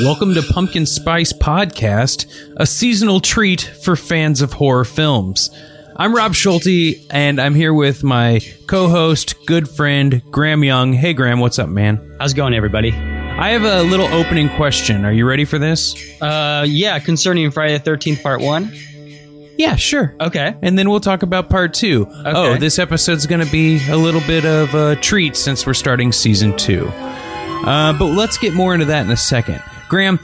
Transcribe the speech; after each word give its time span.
Welcome 0.00 0.32
to 0.34 0.42
Pumpkin 0.42 0.86
Spice 0.86 1.34
Podcast, 1.34 2.26
a 2.56 2.64
seasonal 2.64 3.20
treat 3.20 3.60
for 3.60 3.94
fans 3.94 4.40
of 4.40 4.54
horror 4.54 4.86
films. 4.86 5.50
I'm 5.96 6.14
Rob 6.14 6.34
Schulte, 6.34 6.96
and 7.10 7.38
I'm 7.38 7.54
here 7.54 7.74
with 7.74 8.02
my 8.02 8.40
co 8.66 8.88
host, 8.88 9.34
good 9.46 9.68
friend, 9.68 10.22
Graham 10.30 10.64
Young. 10.64 10.94
Hey, 10.94 11.12
Graham, 11.12 11.40
what's 11.40 11.58
up, 11.58 11.68
man? 11.68 12.16
How's 12.18 12.32
it 12.32 12.36
going, 12.36 12.54
everybody? 12.54 12.92
I 12.92 13.50
have 13.50 13.64
a 13.64 13.82
little 13.82 14.06
opening 14.06 14.48
question. 14.56 15.04
Are 15.04 15.12
you 15.12 15.26
ready 15.26 15.44
for 15.44 15.58
this? 15.58 15.94
Uh, 16.22 16.64
yeah, 16.66 16.98
concerning 16.98 17.50
Friday 17.50 17.76
the 17.76 17.90
13th, 17.90 18.22
part 18.22 18.40
one. 18.40 18.72
Yeah, 19.58 19.76
sure. 19.76 20.16
Okay. 20.18 20.56
And 20.62 20.78
then 20.78 20.88
we'll 20.88 21.00
talk 21.00 21.22
about 21.22 21.50
part 21.50 21.74
two. 21.74 22.06
Oh, 22.24 22.56
this 22.56 22.78
episode's 22.78 23.26
going 23.26 23.44
to 23.44 23.52
be 23.52 23.86
a 23.90 23.96
little 23.96 24.22
bit 24.22 24.46
of 24.46 24.74
a 24.74 24.96
treat 24.96 25.36
since 25.36 25.66
we're 25.66 25.74
starting 25.74 26.12
season 26.12 26.56
two. 26.56 26.88
Uh, 26.88 27.92
but 27.92 28.06
let's 28.06 28.38
get 28.38 28.54
more 28.54 28.72
into 28.72 28.86
that 28.86 29.04
in 29.04 29.10
a 29.12 29.16
second. 29.16 29.62
Graham, 29.92 30.16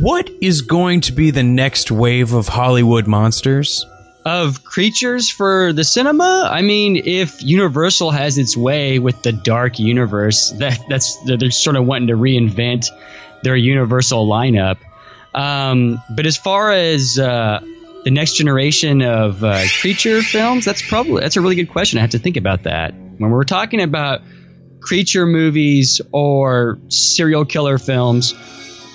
what 0.00 0.30
is 0.40 0.62
going 0.62 1.02
to 1.02 1.12
be 1.12 1.30
the 1.30 1.42
next 1.42 1.90
wave 1.90 2.32
of 2.32 2.48
Hollywood 2.48 3.06
monsters? 3.06 3.84
Of 4.24 4.64
creatures 4.64 5.28
for 5.28 5.74
the 5.74 5.84
cinema? 5.84 6.48
I 6.50 6.62
mean, 6.62 6.96
if 6.96 7.42
Universal 7.42 8.12
has 8.12 8.38
its 8.38 8.56
way 8.56 8.98
with 8.98 9.22
the 9.22 9.32
dark 9.32 9.78
universe, 9.78 10.48
that 10.60 10.80
that's 10.88 11.22
they're 11.26 11.50
sort 11.50 11.76
of 11.76 11.84
wanting 11.84 12.08
to 12.08 12.14
reinvent 12.14 12.86
their 13.42 13.54
Universal 13.54 14.26
lineup. 14.26 14.78
Um, 15.34 16.02
but 16.16 16.24
as 16.24 16.38
far 16.38 16.72
as 16.72 17.18
uh, 17.18 17.60
the 18.04 18.10
next 18.10 18.36
generation 18.38 19.02
of 19.02 19.44
uh, 19.44 19.62
creature 19.82 20.22
films, 20.22 20.64
that's 20.64 20.80
probably 20.80 21.20
that's 21.20 21.36
a 21.36 21.42
really 21.42 21.56
good 21.56 21.68
question. 21.68 21.98
I 21.98 22.00
have 22.00 22.12
to 22.12 22.18
think 22.18 22.38
about 22.38 22.62
that 22.62 22.94
when 23.18 23.30
we're 23.30 23.44
talking 23.44 23.82
about 23.82 24.22
creature 24.80 25.26
movies 25.26 26.00
or 26.12 26.78
serial 26.88 27.44
killer 27.44 27.76
films 27.76 28.34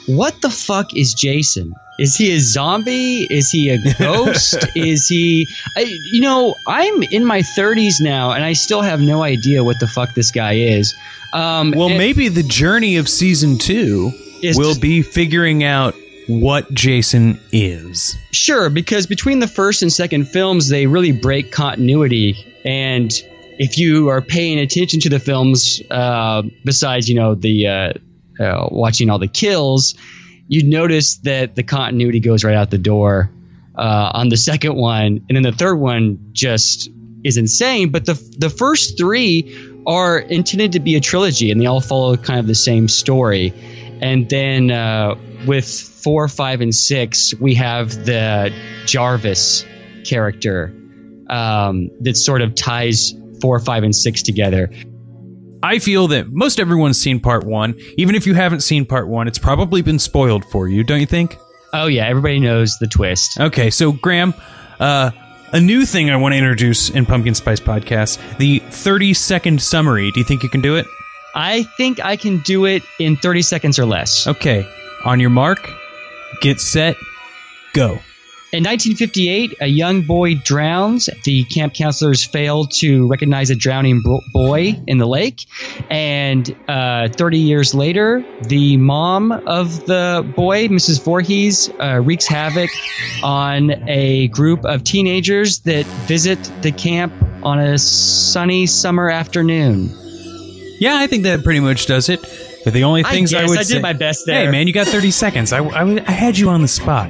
what 0.07 0.41
the 0.41 0.49
fuck 0.49 0.95
is 0.95 1.13
Jason? 1.13 1.73
Is 1.99 2.15
he 2.15 2.35
a 2.35 2.39
zombie? 2.39 3.27
Is 3.29 3.51
he 3.51 3.69
a 3.69 3.77
ghost? 3.97 4.57
is 4.75 5.07
he, 5.07 5.47
I, 5.75 5.81
you 6.11 6.21
know, 6.21 6.55
I'm 6.67 7.03
in 7.03 7.25
my 7.25 7.39
30s 7.39 7.95
now 7.99 8.31
and 8.31 8.43
I 8.43 8.53
still 8.53 8.81
have 8.81 9.01
no 9.01 9.23
idea 9.23 9.63
what 9.63 9.79
the 9.79 9.87
fuck 9.87 10.13
this 10.13 10.31
guy 10.31 10.53
is. 10.53 10.95
Um, 11.33 11.73
well, 11.75 11.89
maybe 11.89 12.29
the 12.29 12.43
journey 12.43 12.97
of 12.97 13.09
season 13.09 13.57
two 13.57 14.11
will 14.55 14.79
be 14.79 15.01
figuring 15.01 15.63
out 15.63 15.95
what 16.27 16.71
Jason 16.73 17.39
is. 17.51 18.15
Sure, 18.31 18.69
because 18.69 19.07
between 19.07 19.39
the 19.39 19.47
first 19.47 19.81
and 19.81 19.91
second 19.91 20.25
films, 20.25 20.69
they 20.69 20.87
really 20.87 21.11
break 21.11 21.51
continuity. 21.51 22.35
And 22.63 23.11
if 23.57 23.77
you 23.77 24.09
are 24.09 24.21
paying 24.21 24.59
attention 24.59 24.99
to 25.01 25.09
the 25.09 25.19
films, 25.19 25.81
uh, 25.89 26.43
besides, 26.63 27.09
you 27.09 27.15
know, 27.15 27.33
the, 27.33 27.67
uh, 27.67 27.93
uh, 28.39 28.67
watching 28.71 29.09
all 29.09 29.19
the 29.19 29.27
kills, 29.27 29.95
you'd 30.47 30.65
notice 30.65 31.17
that 31.17 31.55
the 31.55 31.63
continuity 31.63 32.19
goes 32.19 32.43
right 32.43 32.55
out 32.55 32.69
the 32.69 32.77
door 32.77 33.31
uh, 33.75 34.11
on 34.13 34.29
the 34.29 34.37
second 34.37 34.75
one, 34.75 35.25
and 35.27 35.35
then 35.35 35.43
the 35.43 35.51
third 35.51 35.75
one 35.75 36.29
just 36.31 36.89
is 37.23 37.37
insane. 37.37 37.89
But 37.89 38.05
the 38.05 38.13
the 38.37 38.49
first 38.49 38.97
three 38.97 39.55
are 39.85 40.19
intended 40.19 40.73
to 40.73 40.79
be 40.79 40.95
a 40.95 40.99
trilogy, 40.99 41.51
and 41.51 41.61
they 41.61 41.65
all 41.65 41.81
follow 41.81 42.17
kind 42.17 42.39
of 42.39 42.47
the 42.47 42.55
same 42.55 42.87
story. 42.87 43.53
And 44.01 44.29
then 44.29 44.69
uh, 44.69 45.15
with 45.47 45.67
four, 45.67 46.27
five, 46.27 46.61
and 46.61 46.73
six, 46.73 47.33
we 47.35 47.55
have 47.55 48.05
the 48.05 48.53
Jarvis 48.85 49.65
character 50.05 50.73
um, 51.29 51.89
that 52.01 52.15
sort 52.15 52.41
of 52.41 52.53
ties 52.55 53.13
four, 53.41 53.59
five, 53.59 53.83
and 53.83 53.95
six 53.95 54.21
together. 54.21 54.69
I 55.63 55.79
feel 55.79 56.07
that 56.09 56.31
most 56.31 56.59
everyone's 56.59 56.99
seen 56.99 57.19
part 57.19 57.43
one. 57.43 57.79
Even 57.97 58.15
if 58.15 58.27
you 58.27 58.33
haven't 58.33 58.61
seen 58.61 58.85
part 58.85 59.07
one, 59.07 59.27
it's 59.27 59.39
probably 59.39 59.81
been 59.81 59.99
spoiled 59.99 60.45
for 60.45 60.67
you, 60.67 60.83
don't 60.83 60.99
you 60.99 61.05
think? 61.05 61.37
Oh 61.73 61.87
yeah, 61.87 62.05
everybody 62.07 62.39
knows 62.39 62.77
the 62.79 62.87
twist. 62.87 63.39
Okay, 63.39 63.69
so 63.69 63.91
Graham, 63.91 64.33
uh, 64.79 65.11
a 65.51 65.59
new 65.59 65.85
thing 65.85 66.09
I 66.09 66.15
want 66.15 66.33
to 66.33 66.37
introduce 66.37 66.89
in 66.89 67.05
Pumpkin 67.05 67.35
Spice 67.35 67.59
Podcast: 67.59 68.37
the 68.37 68.59
thirty-second 68.59 69.61
summary. 69.61 70.11
Do 70.11 70.19
you 70.19 70.25
think 70.25 70.43
you 70.43 70.49
can 70.49 70.61
do 70.61 70.75
it? 70.75 70.85
I 71.35 71.63
think 71.63 72.03
I 72.03 72.15
can 72.15 72.39
do 72.39 72.65
it 72.65 72.83
in 72.99 73.17
thirty 73.17 73.41
seconds 73.41 73.79
or 73.79 73.85
less. 73.85 74.27
Okay, 74.27 74.67
on 75.05 75.19
your 75.19 75.29
mark, 75.29 75.69
get 76.41 76.61
set, 76.61 76.95
go. 77.73 77.99
In 78.53 78.63
1958, 78.63 79.57
a 79.59 79.67
young 79.67 80.03
boy 80.03 80.35
drowns. 80.35 81.09
The 81.25 81.43
camp 81.43 81.73
counselors 81.73 82.23
fail 82.23 82.65
to 82.79 83.05
recognize 83.07 83.49
a 83.49 83.55
drowning 83.55 84.01
boy 84.31 84.81
in 84.87 84.99
the 84.99 85.05
lake. 85.05 85.45
And 85.89 86.55
uh, 86.69 87.09
30 87.09 87.39
years 87.39 87.75
later, 87.75 88.23
the 88.43 88.77
mom 88.77 89.33
of 89.33 89.85
the 89.85 90.25
boy, 90.33 90.69
Mrs. 90.69 91.03
Voorhees, 91.03 91.69
uh, 91.81 91.99
wreaks 92.01 92.25
havoc 92.25 92.69
on 93.21 93.71
a 93.85 94.29
group 94.29 94.63
of 94.63 94.85
teenagers 94.85 95.59
that 95.59 95.85
visit 96.07 96.41
the 96.61 96.71
camp 96.71 97.11
on 97.43 97.59
a 97.59 97.77
sunny 97.77 98.65
summer 98.65 99.09
afternoon. 99.09 99.89
Yeah, 100.79 100.95
I 100.95 101.07
think 101.07 101.23
that 101.23 101.43
pretty 101.43 101.59
much 101.59 101.85
does 101.85 102.07
it. 102.07 102.21
But 102.63 102.73
the 102.73 102.85
only 102.85 103.03
things 103.03 103.33
I, 103.33 103.41
I 103.41 103.45
would 103.45 103.57
I 103.57 103.61
did 103.63 103.67
say, 103.67 103.81
my 103.81 103.93
best 103.93 104.25
there. 104.25 104.45
Hey, 104.45 104.51
man, 104.51 104.67
you 104.67 104.73
got 104.73 104.87
30 104.87 105.11
seconds. 105.11 105.51
I, 105.51 105.59
I, 105.59 105.83
I 105.83 106.11
had 106.11 106.37
you 106.37 106.49
on 106.49 106.61
the 106.61 106.67
spot. 106.69 107.09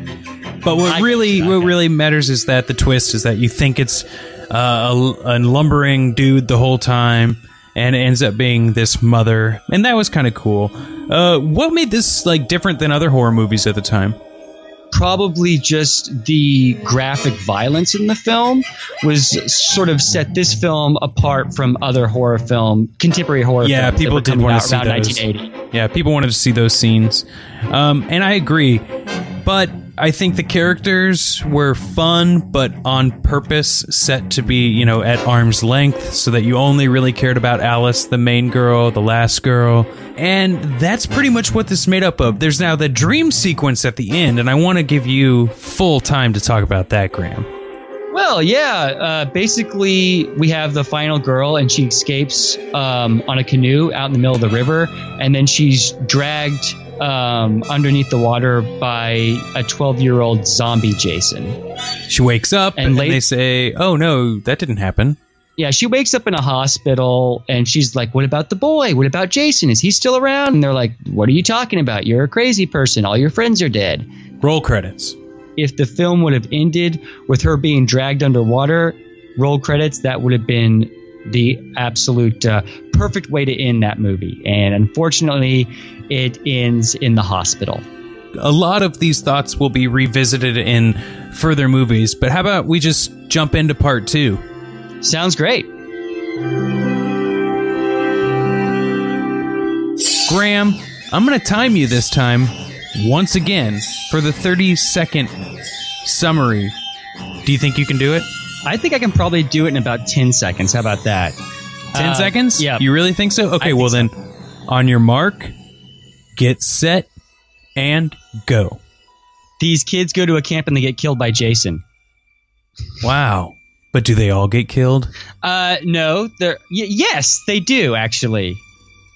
But 0.68 0.76
what 0.76 1.02
really 1.02 1.42
what 1.42 1.64
really 1.64 1.88
matters 1.88 2.30
is 2.30 2.46
that 2.46 2.68
the 2.68 2.74
twist 2.74 3.14
is 3.14 3.24
that 3.24 3.38
you 3.38 3.48
think 3.48 3.80
it's 3.80 4.04
uh, 4.52 5.16
a, 5.24 5.38
a 5.38 5.40
lumbering 5.40 6.14
dude 6.14 6.50
the 6.50 6.58
whole 6.58 6.78
time, 6.78 7.38
and 7.74 7.96
it 7.96 8.00
ends 8.00 8.22
up 8.22 8.36
being 8.36 8.74
this 8.74 9.02
mother, 9.02 9.62
and 9.72 9.86
that 9.86 9.94
was 9.94 10.10
kind 10.10 10.28
of 10.28 10.34
cool. 10.34 10.70
Uh, 11.10 11.40
what 11.40 11.72
made 11.72 11.90
this 11.90 12.26
like 12.26 12.50
different 12.50 12.80
than 12.80 12.92
other 12.92 13.10
horror 13.10 13.32
movies 13.32 13.66
at 13.66 13.76
the 13.76 13.82
time? 13.82 14.14
probably 14.92 15.58
just 15.58 16.26
the 16.26 16.74
graphic 16.84 17.34
violence 17.34 17.94
in 17.94 18.08
the 18.08 18.16
film 18.16 18.64
was 19.04 19.30
sort 19.54 19.90
of 19.90 20.02
set 20.02 20.34
this 20.34 20.54
film 20.54 20.98
apart 21.02 21.54
from 21.54 21.78
other 21.82 22.08
horror 22.08 22.40
film, 22.40 22.88
contemporary 23.00 23.44
horror. 23.44 23.66
Yeah, 23.66 23.92
people 23.92 24.20
didn't 24.20 24.42
want 24.42 24.62
to 24.62 24.68
see 24.68 24.78
those. 24.78 25.20
1980. 25.20 25.78
Yeah, 25.78 25.88
people 25.88 26.14
wanted 26.14 26.28
to 26.28 26.34
see 26.34 26.52
those 26.52 26.74
scenes, 26.74 27.26
um, 27.70 28.06
and 28.10 28.24
I 28.24 28.34
agree. 28.34 28.80
But 29.48 29.70
I 29.98 30.12
think 30.12 30.36
the 30.36 30.44
characters 30.44 31.42
were 31.46 31.74
fun, 31.74 32.52
but 32.52 32.74
on 32.84 33.22
purpose 33.22 33.86
set 33.90 34.32
to 34.32 34.42
be, 34.42 34.68
you 34.68 34.84
know, 34.84 35.02
at 35.02 35.26
arm's 35.26 35.64
length 35.64 36.12
so 36.12 36.32
that 36.32 36.44
you 36.44 36.58
only 36.58 36.90
really 36.90 37.14
cared 37.14 37.38
about 37.38 37.62
Alice, 37.62 38.08
the 38.08 38.18
main 38.18 38.50
girl, 38.50 38.92
the 38.92 39.00
last 39.02 39.44
girl. 39.44 39.88
And 40.18 40.62
that's 40.82 41.06
pretty 41.06 41.30
much 41.30 41.54
what 41.54 41.68
this 41.68 41.88
made 41.88 42.04
up 42.04 42.20
of. 42.20 42.42
There's 42.42 42.60
now 42.60 42.76
the 42.76 42.90
dream 42.90 43.32
sequence 43.32 43.86
at 43.86 43.96
the 43.96 44.12
end, 44.12 44.38
and 44.38 44.50
I 44.50 44.56
want 44.56 44.80
to 44.80 44.84
give 44.84 45.08
you 45.08 45.48
full 45.48 46.02
time 46.02 46.34
to 46.34 46.42
talk 46.42 46.62
about 46.62 46.90
that, 46.90 47.14
Graham. 47.14 47.46
Well, 48.12 48.44
yeah. 48.44 48.98
Uh, 49.00 49.26
basically, 49.32 50.26
we 50.38 50.50
have 50.50 50.74
the 50.74 50.84
final 50.84 51.20
girl, 51.20 51.56
and 51.56 51.72
she 51.72 51.86
escapes 51.86 52.58
um, 52.74 53.24
on 53.30 53.38
a 53.38 53.46
canoe 53.46 53.94
out 53.94 54.08
in 54.08 54.12
the 54.12 54.20
middle 54.20 54.36
of 54.36 54.42
the 54.42 54.50
river, 54.50 54.90
and 55.22 55.34
then 55.34 55.48
she's 55.48 55.94
dragged 56.06 56.76
um, 57.02 57.64
underneath 57.64 58.10
the 58.10 58.18
water 58.18 58.62
by 58.62 59.38
a 59.56 59.64
12 59.64 60.02
year 60.02 60.22
old 60.22 60.48
zombie 60.48 60.94
Jason. 60.94 61.76
She 62.08 62.22
wakes 62.22 62.54
up 62.54 62.76
and, 62.78 62.88
and 62.88 62.96
late- 62.96 63.10
they 63.10 63.20
say, 63.20 63.74
Oh, 63.74 63.96
no, 63.96 64.40
that 64.40 64.60
didn't 64.60 64.78
happen. 64.78 65.18
Yeah, 65.56 65.72
she 65.72 65.88
wakes 65.88 66.14
up 66.14 66.28
in 66.28 66.36
a 66.36 66.42
hospital 66.42 67.44
and 67.50 67.68
she's 67.68 67.96
like, 67.96 68.14
What 68.14 68.26
about 68.26 68.50
the 68.50 68.56
boy? 68.56 68.94
What 68.96 69.08
about 69.08 69.30
Jason? 69.30 69.70
Is 69.70 69.80
he 69.80 69.90
still 69.92 70.16
around? 70.18 70.54
And 70.54 70.64
they're 70.64 70.74
like, 70.74 70.92
What 71.10 71.28
are 71.30 71.32
you 71.34 71.44
talking 71.44 71.80
about? 71.80 72.06
You're 72.06 72.24
a 72.24 72.28
crazy 72.28 72.66
person. 72.66 73.06
All 73.06 73.18
your 73.18 73.30
friends 73.32 73.62
are 73.62 73.70
dead. 73.70 74.10
Roll 74.44 74.62
credits. 74.62 75.16
If 75.58 75.76
the 75.78 75.88
film 75.88 76.22
would 76.22 76.34
have 76.34 76.48
ended 76.52 77.02
with 77.28 77.42
her 77.42 77.58
being 77.58 77.88
dragged 77.88 78.22
underwater, 78.22 78.94
roll 79.40 79.60
credits, 79.60 80.00
that 80.00 80.22
would 80.22 80.32
have 80.34 80.46
been 80.46 80.92
the 81.26 81.60
absolute 81.76 82.46
uh, 82.46 82.62
perfect 82.98 83.30
way 83.30 83.46
to 83.46 83.54
end 83.54 83.84
that 83.84 84.00
movie. 84.00 84.42
And 84.46 84.74
unfortunately, 84.74 85.68
it 86.10 86.40
ends 86.46 86.96
in 86.96 87.16
the 87.16 87.22
hospital. 87.22 87.82
A 88.40 88.52
lot 88.52 88.82
of 88.84 89.00
these 89.00 89.22
thoughts 89.22 89.58
will 89.58 89.70
be 89.70 89.88
revisited 89.88 90.58
in 90.58 90.94
further 91.34 91.68
movies, 91.68 92.14
but 92.14 92.30
how 92.32 92.42
about 92.42 92.66
we 92.66 92.80
just 92.80 93.12
jump 93.28 93.56
into 93.56 93.74
part 93.74 94.08
two? 94.08 94.38
Sounds 95.02 95.36
great. 95.36 95.66
Graham, 100.30 100.74
I'm 101.14 101.26
going 101.26 101.40
to 101.40 101.46
time 101.46 101.76
you 101.76 101.88
this 101.88 102.10
time 102.10 102.48
once 103.06 103.36
again 103.36 103.80
for 104.12 104.20
the 104.20 104.34
30 104.34 104.76
second 104.76 105.30
summary. 106.04 106.70
Do 107.46 107.52
you 107.52 107.58
think 107.58 107.78
you 107.78 107.86
can 107.86 107.98
do 107.98 108.14
it? 108.14 108.24
I 108.66 108.76
think 108.76 108.94
I 108.94 109.00
can 109.00 109.12
probably 109.12 109.44
do 109.44 109.66
it 109.66 109.70
in 109.70 109.78
about 109.78 110.06
10 110.06 110.34
seconds. 110.34 110.74
How 110.74 110.82
about 110.82 111.06
that? 111.06 111.34
10 111.98 112.10
uh, 112.10 112.14
seconds? 112.14 112.62
Yeah. 112.62 112.78
You 112.80 112.92
really 112.94 113.14
think 113.14 113.32
so? 113.32 113.52
Okay, 113.56 113.74
well 113.74 113.90
so. 113.90 113.98
then, 113.98 114.10
on 114.68 114.88
your 114.88 115.00
mark, 115.00 115.46
get 116.36 116.62
set, 116.62 117.08
and 117.76 118.16
go. 118.46 118.80
These 119.60 119.84
kids 119.84 120.14
go 120.14 120.26
to 120.26 120.36
a 120.36 120.42
camp 120.42 120.68
and 120.68 120.76
they 120.78 120.82
get 120.82 120.98
killed 120.98 121.18
by 121.20 121.32
Jason. 121.32 121.84
Wow. 123.04 123.56
But 123.94 124.04
do 124.04 124.14
they 124.16 124.30
all 124.30 124.48
get 124.48 124.70
killed? 124.70 125.10
Uh, 125.42 125.78
no. 125.84 126.30
They're 126.40 126.58
y- 126.70 126.86
yes, 126.90 127.42
they 127.48 127.60
do 127.60 127.96
actually. 127.96 128.56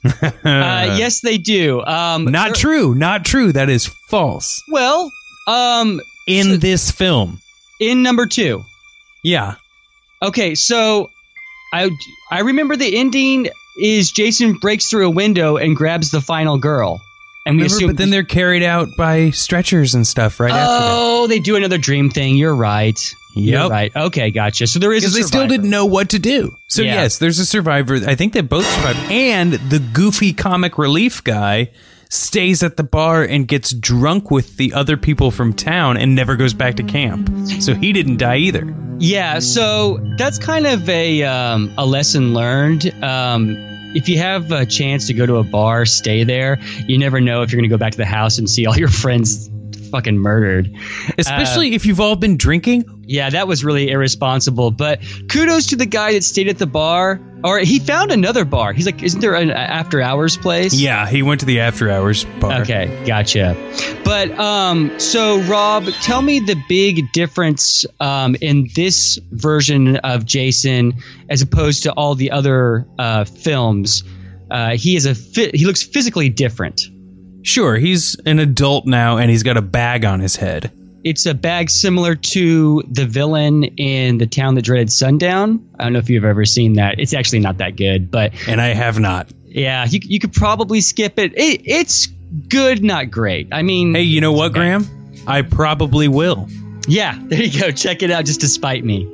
Uh, 0.03 0.95
yes, 0.97 1.21
they 1.21 1.37
do. 1.37 1.79
Um, 1.83 2.25
Not 2.25 2.55
true. 2.55 2.95
Not 2.95 3.23
true. 3.23 3.51
That 3.51 3.69
is 3.69 3.85
false. 4.09 4.59
Well, 4.71 5.11
um, 5.47 6.01
In 6.27 6.45
So- 6.45 6.57
this 6.57 6.89
film. 6.89 7.39
in 7.79 8.01
number 8.01 8.25
two. 8.25 8.63
Yeah. 9.23 9.55
Okay, 10.23 10.55
so 10.55 11.11
I 11.73 11.89
I 12.31 12.39
remember 12.41 12.75
the 12.75 12.97
ending 12.97 13.50
is 13.77 14.12
Jason 14.12 14.53
breaks 14.53 14.88
through 14.89 15.07
a 15.07 15.09
window 15.09 15.57
and 15.57 15.75
grabs 15.75 16.12
the 16.12 16.21
final 16.21 16.57
girl, 16.57 17.01
and 17.45 17.56
we 17.56 17.63
Remember, 17.63 17.75
assume. 17.75 17.88
but 17.89 17.97
then 17.97 18.09
they're 18.09 18.23
carried 18.23 18.63
out 18.63 18.89
by 18.97 19.29
stretchers 19.31 19.95
and 19.95 20.06
stuff 20.06 20.39
right 20.39 20.51
after 20.51 20.59
that. 20.85 20.89
oh, 20.91 21.27
they 21.27 21.39
do 21.39 21.56
another 21.56 21.77
dream 21.77 22.09
thing. 22.09 22.35
You're 22.38 22.56
right. 22.56 23.00
You're 23.33 23.69
right. 23.69 23.95
Okay, 23.95 24.29
gotcha. 24.31 24.68
So 24.68 24.79
there 24.79 24.91
is 24.91 25.03
a 25.03 25.07
Because 25.07 25.15
they 25.15 25.21
still 25.21 25.47
didn't 25.47 25.69
know 25.69 25.85
what 25.85 26.09
to 26.09 26.19
do. 26.19 26.57
So 26.68 26.81
Yeah. 26.81 26.95
yes, 27.03 27.18
there's 27.18 27.39
a 27.39 27.45
survivor. 27.45 27.95
I 28.06 28.15
think 28.15 28.33
they 28.33 28.41
both 28.41 28.65
survived. 28.65 29.00
And 29.09 29.53
the 29.53 29.79
goofy 29.79 30.33
comic 30.33 30.77
relief 30.77 31.24
guy 31.24 31.69
stays 32.11 32.61
at 32.61 32.75
the 32.75 32.83
bar 32.83 33.23
and 33.23 33.47
gets 33.47 33.71
drunk 33.71 34.29
with 34.29 34.57
the 34.57 34.73
other 34.73 34.97
people 34.97 35.31
from 35.31 35.53
town 35.53 35.95
and 35.95 36.13
never 36.13 36.35
goes 36.35 36.53
back 36.53 36.75
to 36.75 36.83
camp. 36.83 37.29
So 37.61 37.73
he 37.73 37.93
didn't 37.93 38.17
die 38.17 38.37
either. 38.37 38.75
Yeah, 38.99 39.39
so 39.39 39.97
that's 40.17 40.37
kind 40.37 40.67
of 40.67 40.87
a 40.87 41.23
um, 41.23 41.73
a 41.77 41.85
lesson 41.85 42.33
learned. 42.33 42.93
Um, 43.01 43.55
if 43.95 44.07
you 44.07 44.19
have 44.19 44.51
a 44.51 44.65
chance 44.65 45.07
to 45.07 45.13
go 45.13 45.25
to 45.25 45.37
a 45.37 45.43
bar, 45.43 45.85
stay 45.85 46.23
there. 46.23 46.59
You 46.87 46.97
never 46.97 47.19
know 47.19 47.41
if 47.41 47.51
you're 47.51 47.59
going 47.59 47.69
to 47.69 47.73
go 47.73 47.79
back 47.79 47.93
to 47.93 47.97
the 47.97 48.05
house 48.05 48.37
and 48.37 48.49
see 48.49 48.65
all 48.65 48.77
your 48.77 48.89
friends 48.89 49.49
fucking 49.91 50.17
murdered. 50.17 50.75
Especially 51.17 51.73
if 51.75 51.85
you've 51.85 51.99
all 51.99 52.15
been 52.15 52.38
drinking. 52.38 52.85
Yeah, 53.05 53.29
that 53.29 53.47
was 53.47 53.63
really 53.63 53.89
irresponsible. 53.89 54.71
But 54.71 55.01
kudos 55.29 55.67
to 55.67 55.75
the 55.75 55.85
guy 55.85 56.13
that 56.13 56.23
stayed 56.23 56.47
at 56.47 56.57
the 56.57 56.65
bar, 56.65 57.19
or 57.43 57.59
he 57.59 57.79
found 57.79 58.11
another 58.11 58.45
bar. 58.45 58.71
He's 58.71 58.85
like, 58.85 59.03
isn't 59.03 59.19
there 59.19 59.35
an 59.35 59.51
after 59.51 60.01
hours 60.01 60.38
place? 60.38 60.73
Yeah, 60.73 61.07
he 61.07 61.21
went 61.21 61.41
to 61.41 61.45
the 61.45 61.59
after 61.59 61.89
hours 61.89 62.23
bar. 62.39 62.61
Okay, 62.61 63.03
gotcha. 63.05 63.55
But 64.05 64.31
um, 64.39 64.97
so 64.99 65.41
Rob, 65.41 65.85
tell 66.01 66.21
me 66.21 66.39
the 66.39 66.61
big 66.69 67.11
difference 67.11 67.85
um, 67.99 68.35
in 68.39 68.69
this 68.75 69.19
version 69.31 69.97
of 69.97 70.25
Jason 70.25 70.93
as 71.29 71.41
opposed 71.41 71.83
to 71.83 71.91
all 71.93 72.15
the 72.15 72.31
other 72.31 72.88
uh, 72.97 73.25
films. 73.25 74.03
Uh, 74.49 74.75
he 74.75 74.95
is 74.95 75.05
a 75.05 75.15
fi- 75.15 75.51
he 75.53 75.65
looks 75.65 75.81
physically 75.83 76.29
different. 76.29 76.81
Sure, 77.43 77.75
he's 77.77 78.15
an 78.25 78.39
adult 78.39 78.85
now 78.85 79.17
and 79.17 79.29
he's 79.31 79.43
got 79.43 79.57
a 79.57 79.61
bag 79.61 80.05
on 80.05 80.19
his 80.19 80.35
head. 80.35 80.71
It's 81.03 81.25
a 81.25 81.33
bag 81.33 81.69
similar 81.71 82.13
to 82.15 82.83
the 82.91 83.05
villain 83.07 83.63
in 83.63 84.19
the 84.19 84.27
town 84.27 84.53
that 84.55 84.61
dreaded 84.63 84.91
sundown. 84.91 85.59
I 85.79 85.83
don't 85.83 85.93
know 85.93 85.99
if 85.99 86.09
you've 86.09 86.23
ever 86.25 86.45
seen 86.45 86.73
that. 86.73 86.99
It's 86.99 87.13
actually 87.15 87.39
not 87.39 87.57
that 87.57 87.75
good, 87.75 88.11
but 88.11 88.31
And 88.47 88.61
I 88.61 88.67
have 88.67 88.99
not. 88.99 89.27
yeah, 89.47 89.85
you, 89.89 89.99
you 90.03 90.19
could 90.19 90.33
probably 90.33 90.79
skip 90.79 91.17
it. 91.17 91.33
it. 91.35 91.61
It's 91.65 92.07
good, 92.49 92.83
not 92.83 93.09
great. 93.09 93.47
I 93.51 93.63
mean, 93.63 93.95
Hey, 93.95 94.03
you 94.03 94.21
know 94.21 94.31
what. 94.31 94.53
Graham? 94.53 94.85
I 95.25 95.41
probably 95.41 96.07
will. 96.07 96.47
yeah, 96.88 97.17
there 97.23 97.41
you 97.41 97.59
go. 97.59 97.71
Check 97.71 98.03
it 98.03 98.11
out 98.11 98.25
just 98.25 98.41
to 98.41 98.47
spite 98.47 98.85
me. 98.85 99.07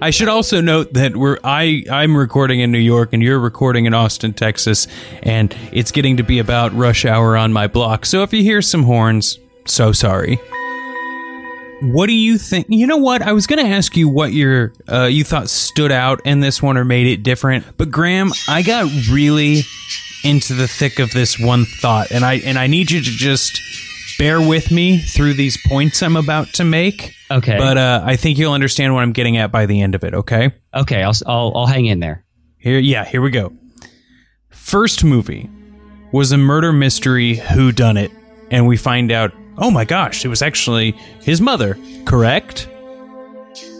I 0.00 0.10
should 0.10 0.28
also 0.28 0.60
note 0.60 0.92
that 0.94 1.16
we're 1.16 1.38
I 1.42 1.84
I'm 1.90 2.16
recording 2.16 2.60
in 2.60 2.70
New 2.70 2.78
York 2.78 3.10
and 3.12 3.22
you're 3.22 3.38
recording 3.38 3.86
in 3.86 3.94
Austin, 3.94 4.32
Texas, 4.32 4.86
and 5.22 5.54
it's 5.72 5.90
getting 5.90 6.16
to 6.18 6.22
be 6.22 6.38
about 6.38 6.72
rush 6.74 7.04
hour 7.04 7.36
on 7.36 7.52
my 7.52 7.66
block. 7.66 8.06
So 8.06 8.22
if 8.22 8.32
you 8.32 8.42
hear 8.42 8.62
some 8.62 8.84
horns, 8.84 9.38
so 9.66 9.92
sorry. 9.92 10.38
What 11.82 12.08
do 12.08 12.12
you 12.12 12.36
think? 12.36 12.66
You 12.68 12.86
know 12.86 12.98
what? 12.98 13.22
I 13.22 13.32
was 13.32 13.46
going 13.46 13.64
to 13.64 13.70
ask 13.70 13.96
you 13.96 14.08
what 14.08 14.32
your 14.32 14.72
uh, 14.90 15.04
you 15.04 15.24
thought 15.24 15.48
stood 15.48 15.90
out 15.90 16.20
in 16.26 16.40
this 16.40 16.62
one 16.62 16.76
or 16.76 16.84
made 16.84 17.06
it 17.06 17.22
different, 17.22 17.64
but 17.78 17.90
Graham, 17.90 18.32
I 18.48 18.62
got 18.62 18.84
really 19.10 19.62
into 20.22 20.52
the 20.52 20.68
thick 20.68 20.98
of 20.98 21.12
this 21.12 21.38
one 21.38 21.64
thought, 21.64 22.10
and 22.10 22.24
I 22.24 22.34
and 22.34 22.58
I 22.58 22.66
need 22.66 22.90
you 22.90 23.00
to 23.00 23.10
just 23.10 23.58
bear 24.20 24.38
with 24.38 24.70
me 24.70 24.98
through 24.98 25.32
these 25.32 25.56
points 25.66 26.02
I'm 26.02 26.14
about 26.14 26.48
to 26.48 26.64
make. 26.64 27.14
Okay. 27.30 27.56
But 27.56 27.78
uh, 27.78 28.02
I 28.04 28.16
think 28.16 28.36
you'll 28.36 28.52
understand 28.52 28.92
what 28.92 29.00
I'm 29.00 29.12
getting 29.12 29.38
at 29.38 29.50
by 29.50 29.64
the 29.64 29.80
end 29.80 29.94
of 29.94 30.04
it. 30.04 30.12
Okay. 30.12 30.52
Okay, 30.74 31.02
I'll, 31.02 31.14
I'll 31.26 31.52
I'll 31.56 31.66
hang 31.66 31.86
in 31.86 32.00
there. 32.00 32.22
Here, 32.58 32.78
yeah, 32.78 33.06
here 33.06 33.22
we 33.22 33.30
go. 33.30 33.54
First 34.50 35.04
movie 35.04 35.48
was 36.12 36.32
a 36.32 36.36
murder 36.36 36.70
mystery 36.70 37.36
who 37.36 37.72
done 37.72 37.96
it, 37.96 38.10
and 38.50 38.66
we 38.66 38.76
find 38.76 39.10
out, 39.10 39.32
oh 39.56 39.70
my 39.70 39.86
gosh, 39.86 40.22
it 40.26 40.28
was 40.28 40.42
actually 40.42 40.92
his 41.22 41.40
mother, 41.40 41.78
correct? 42.04 42.68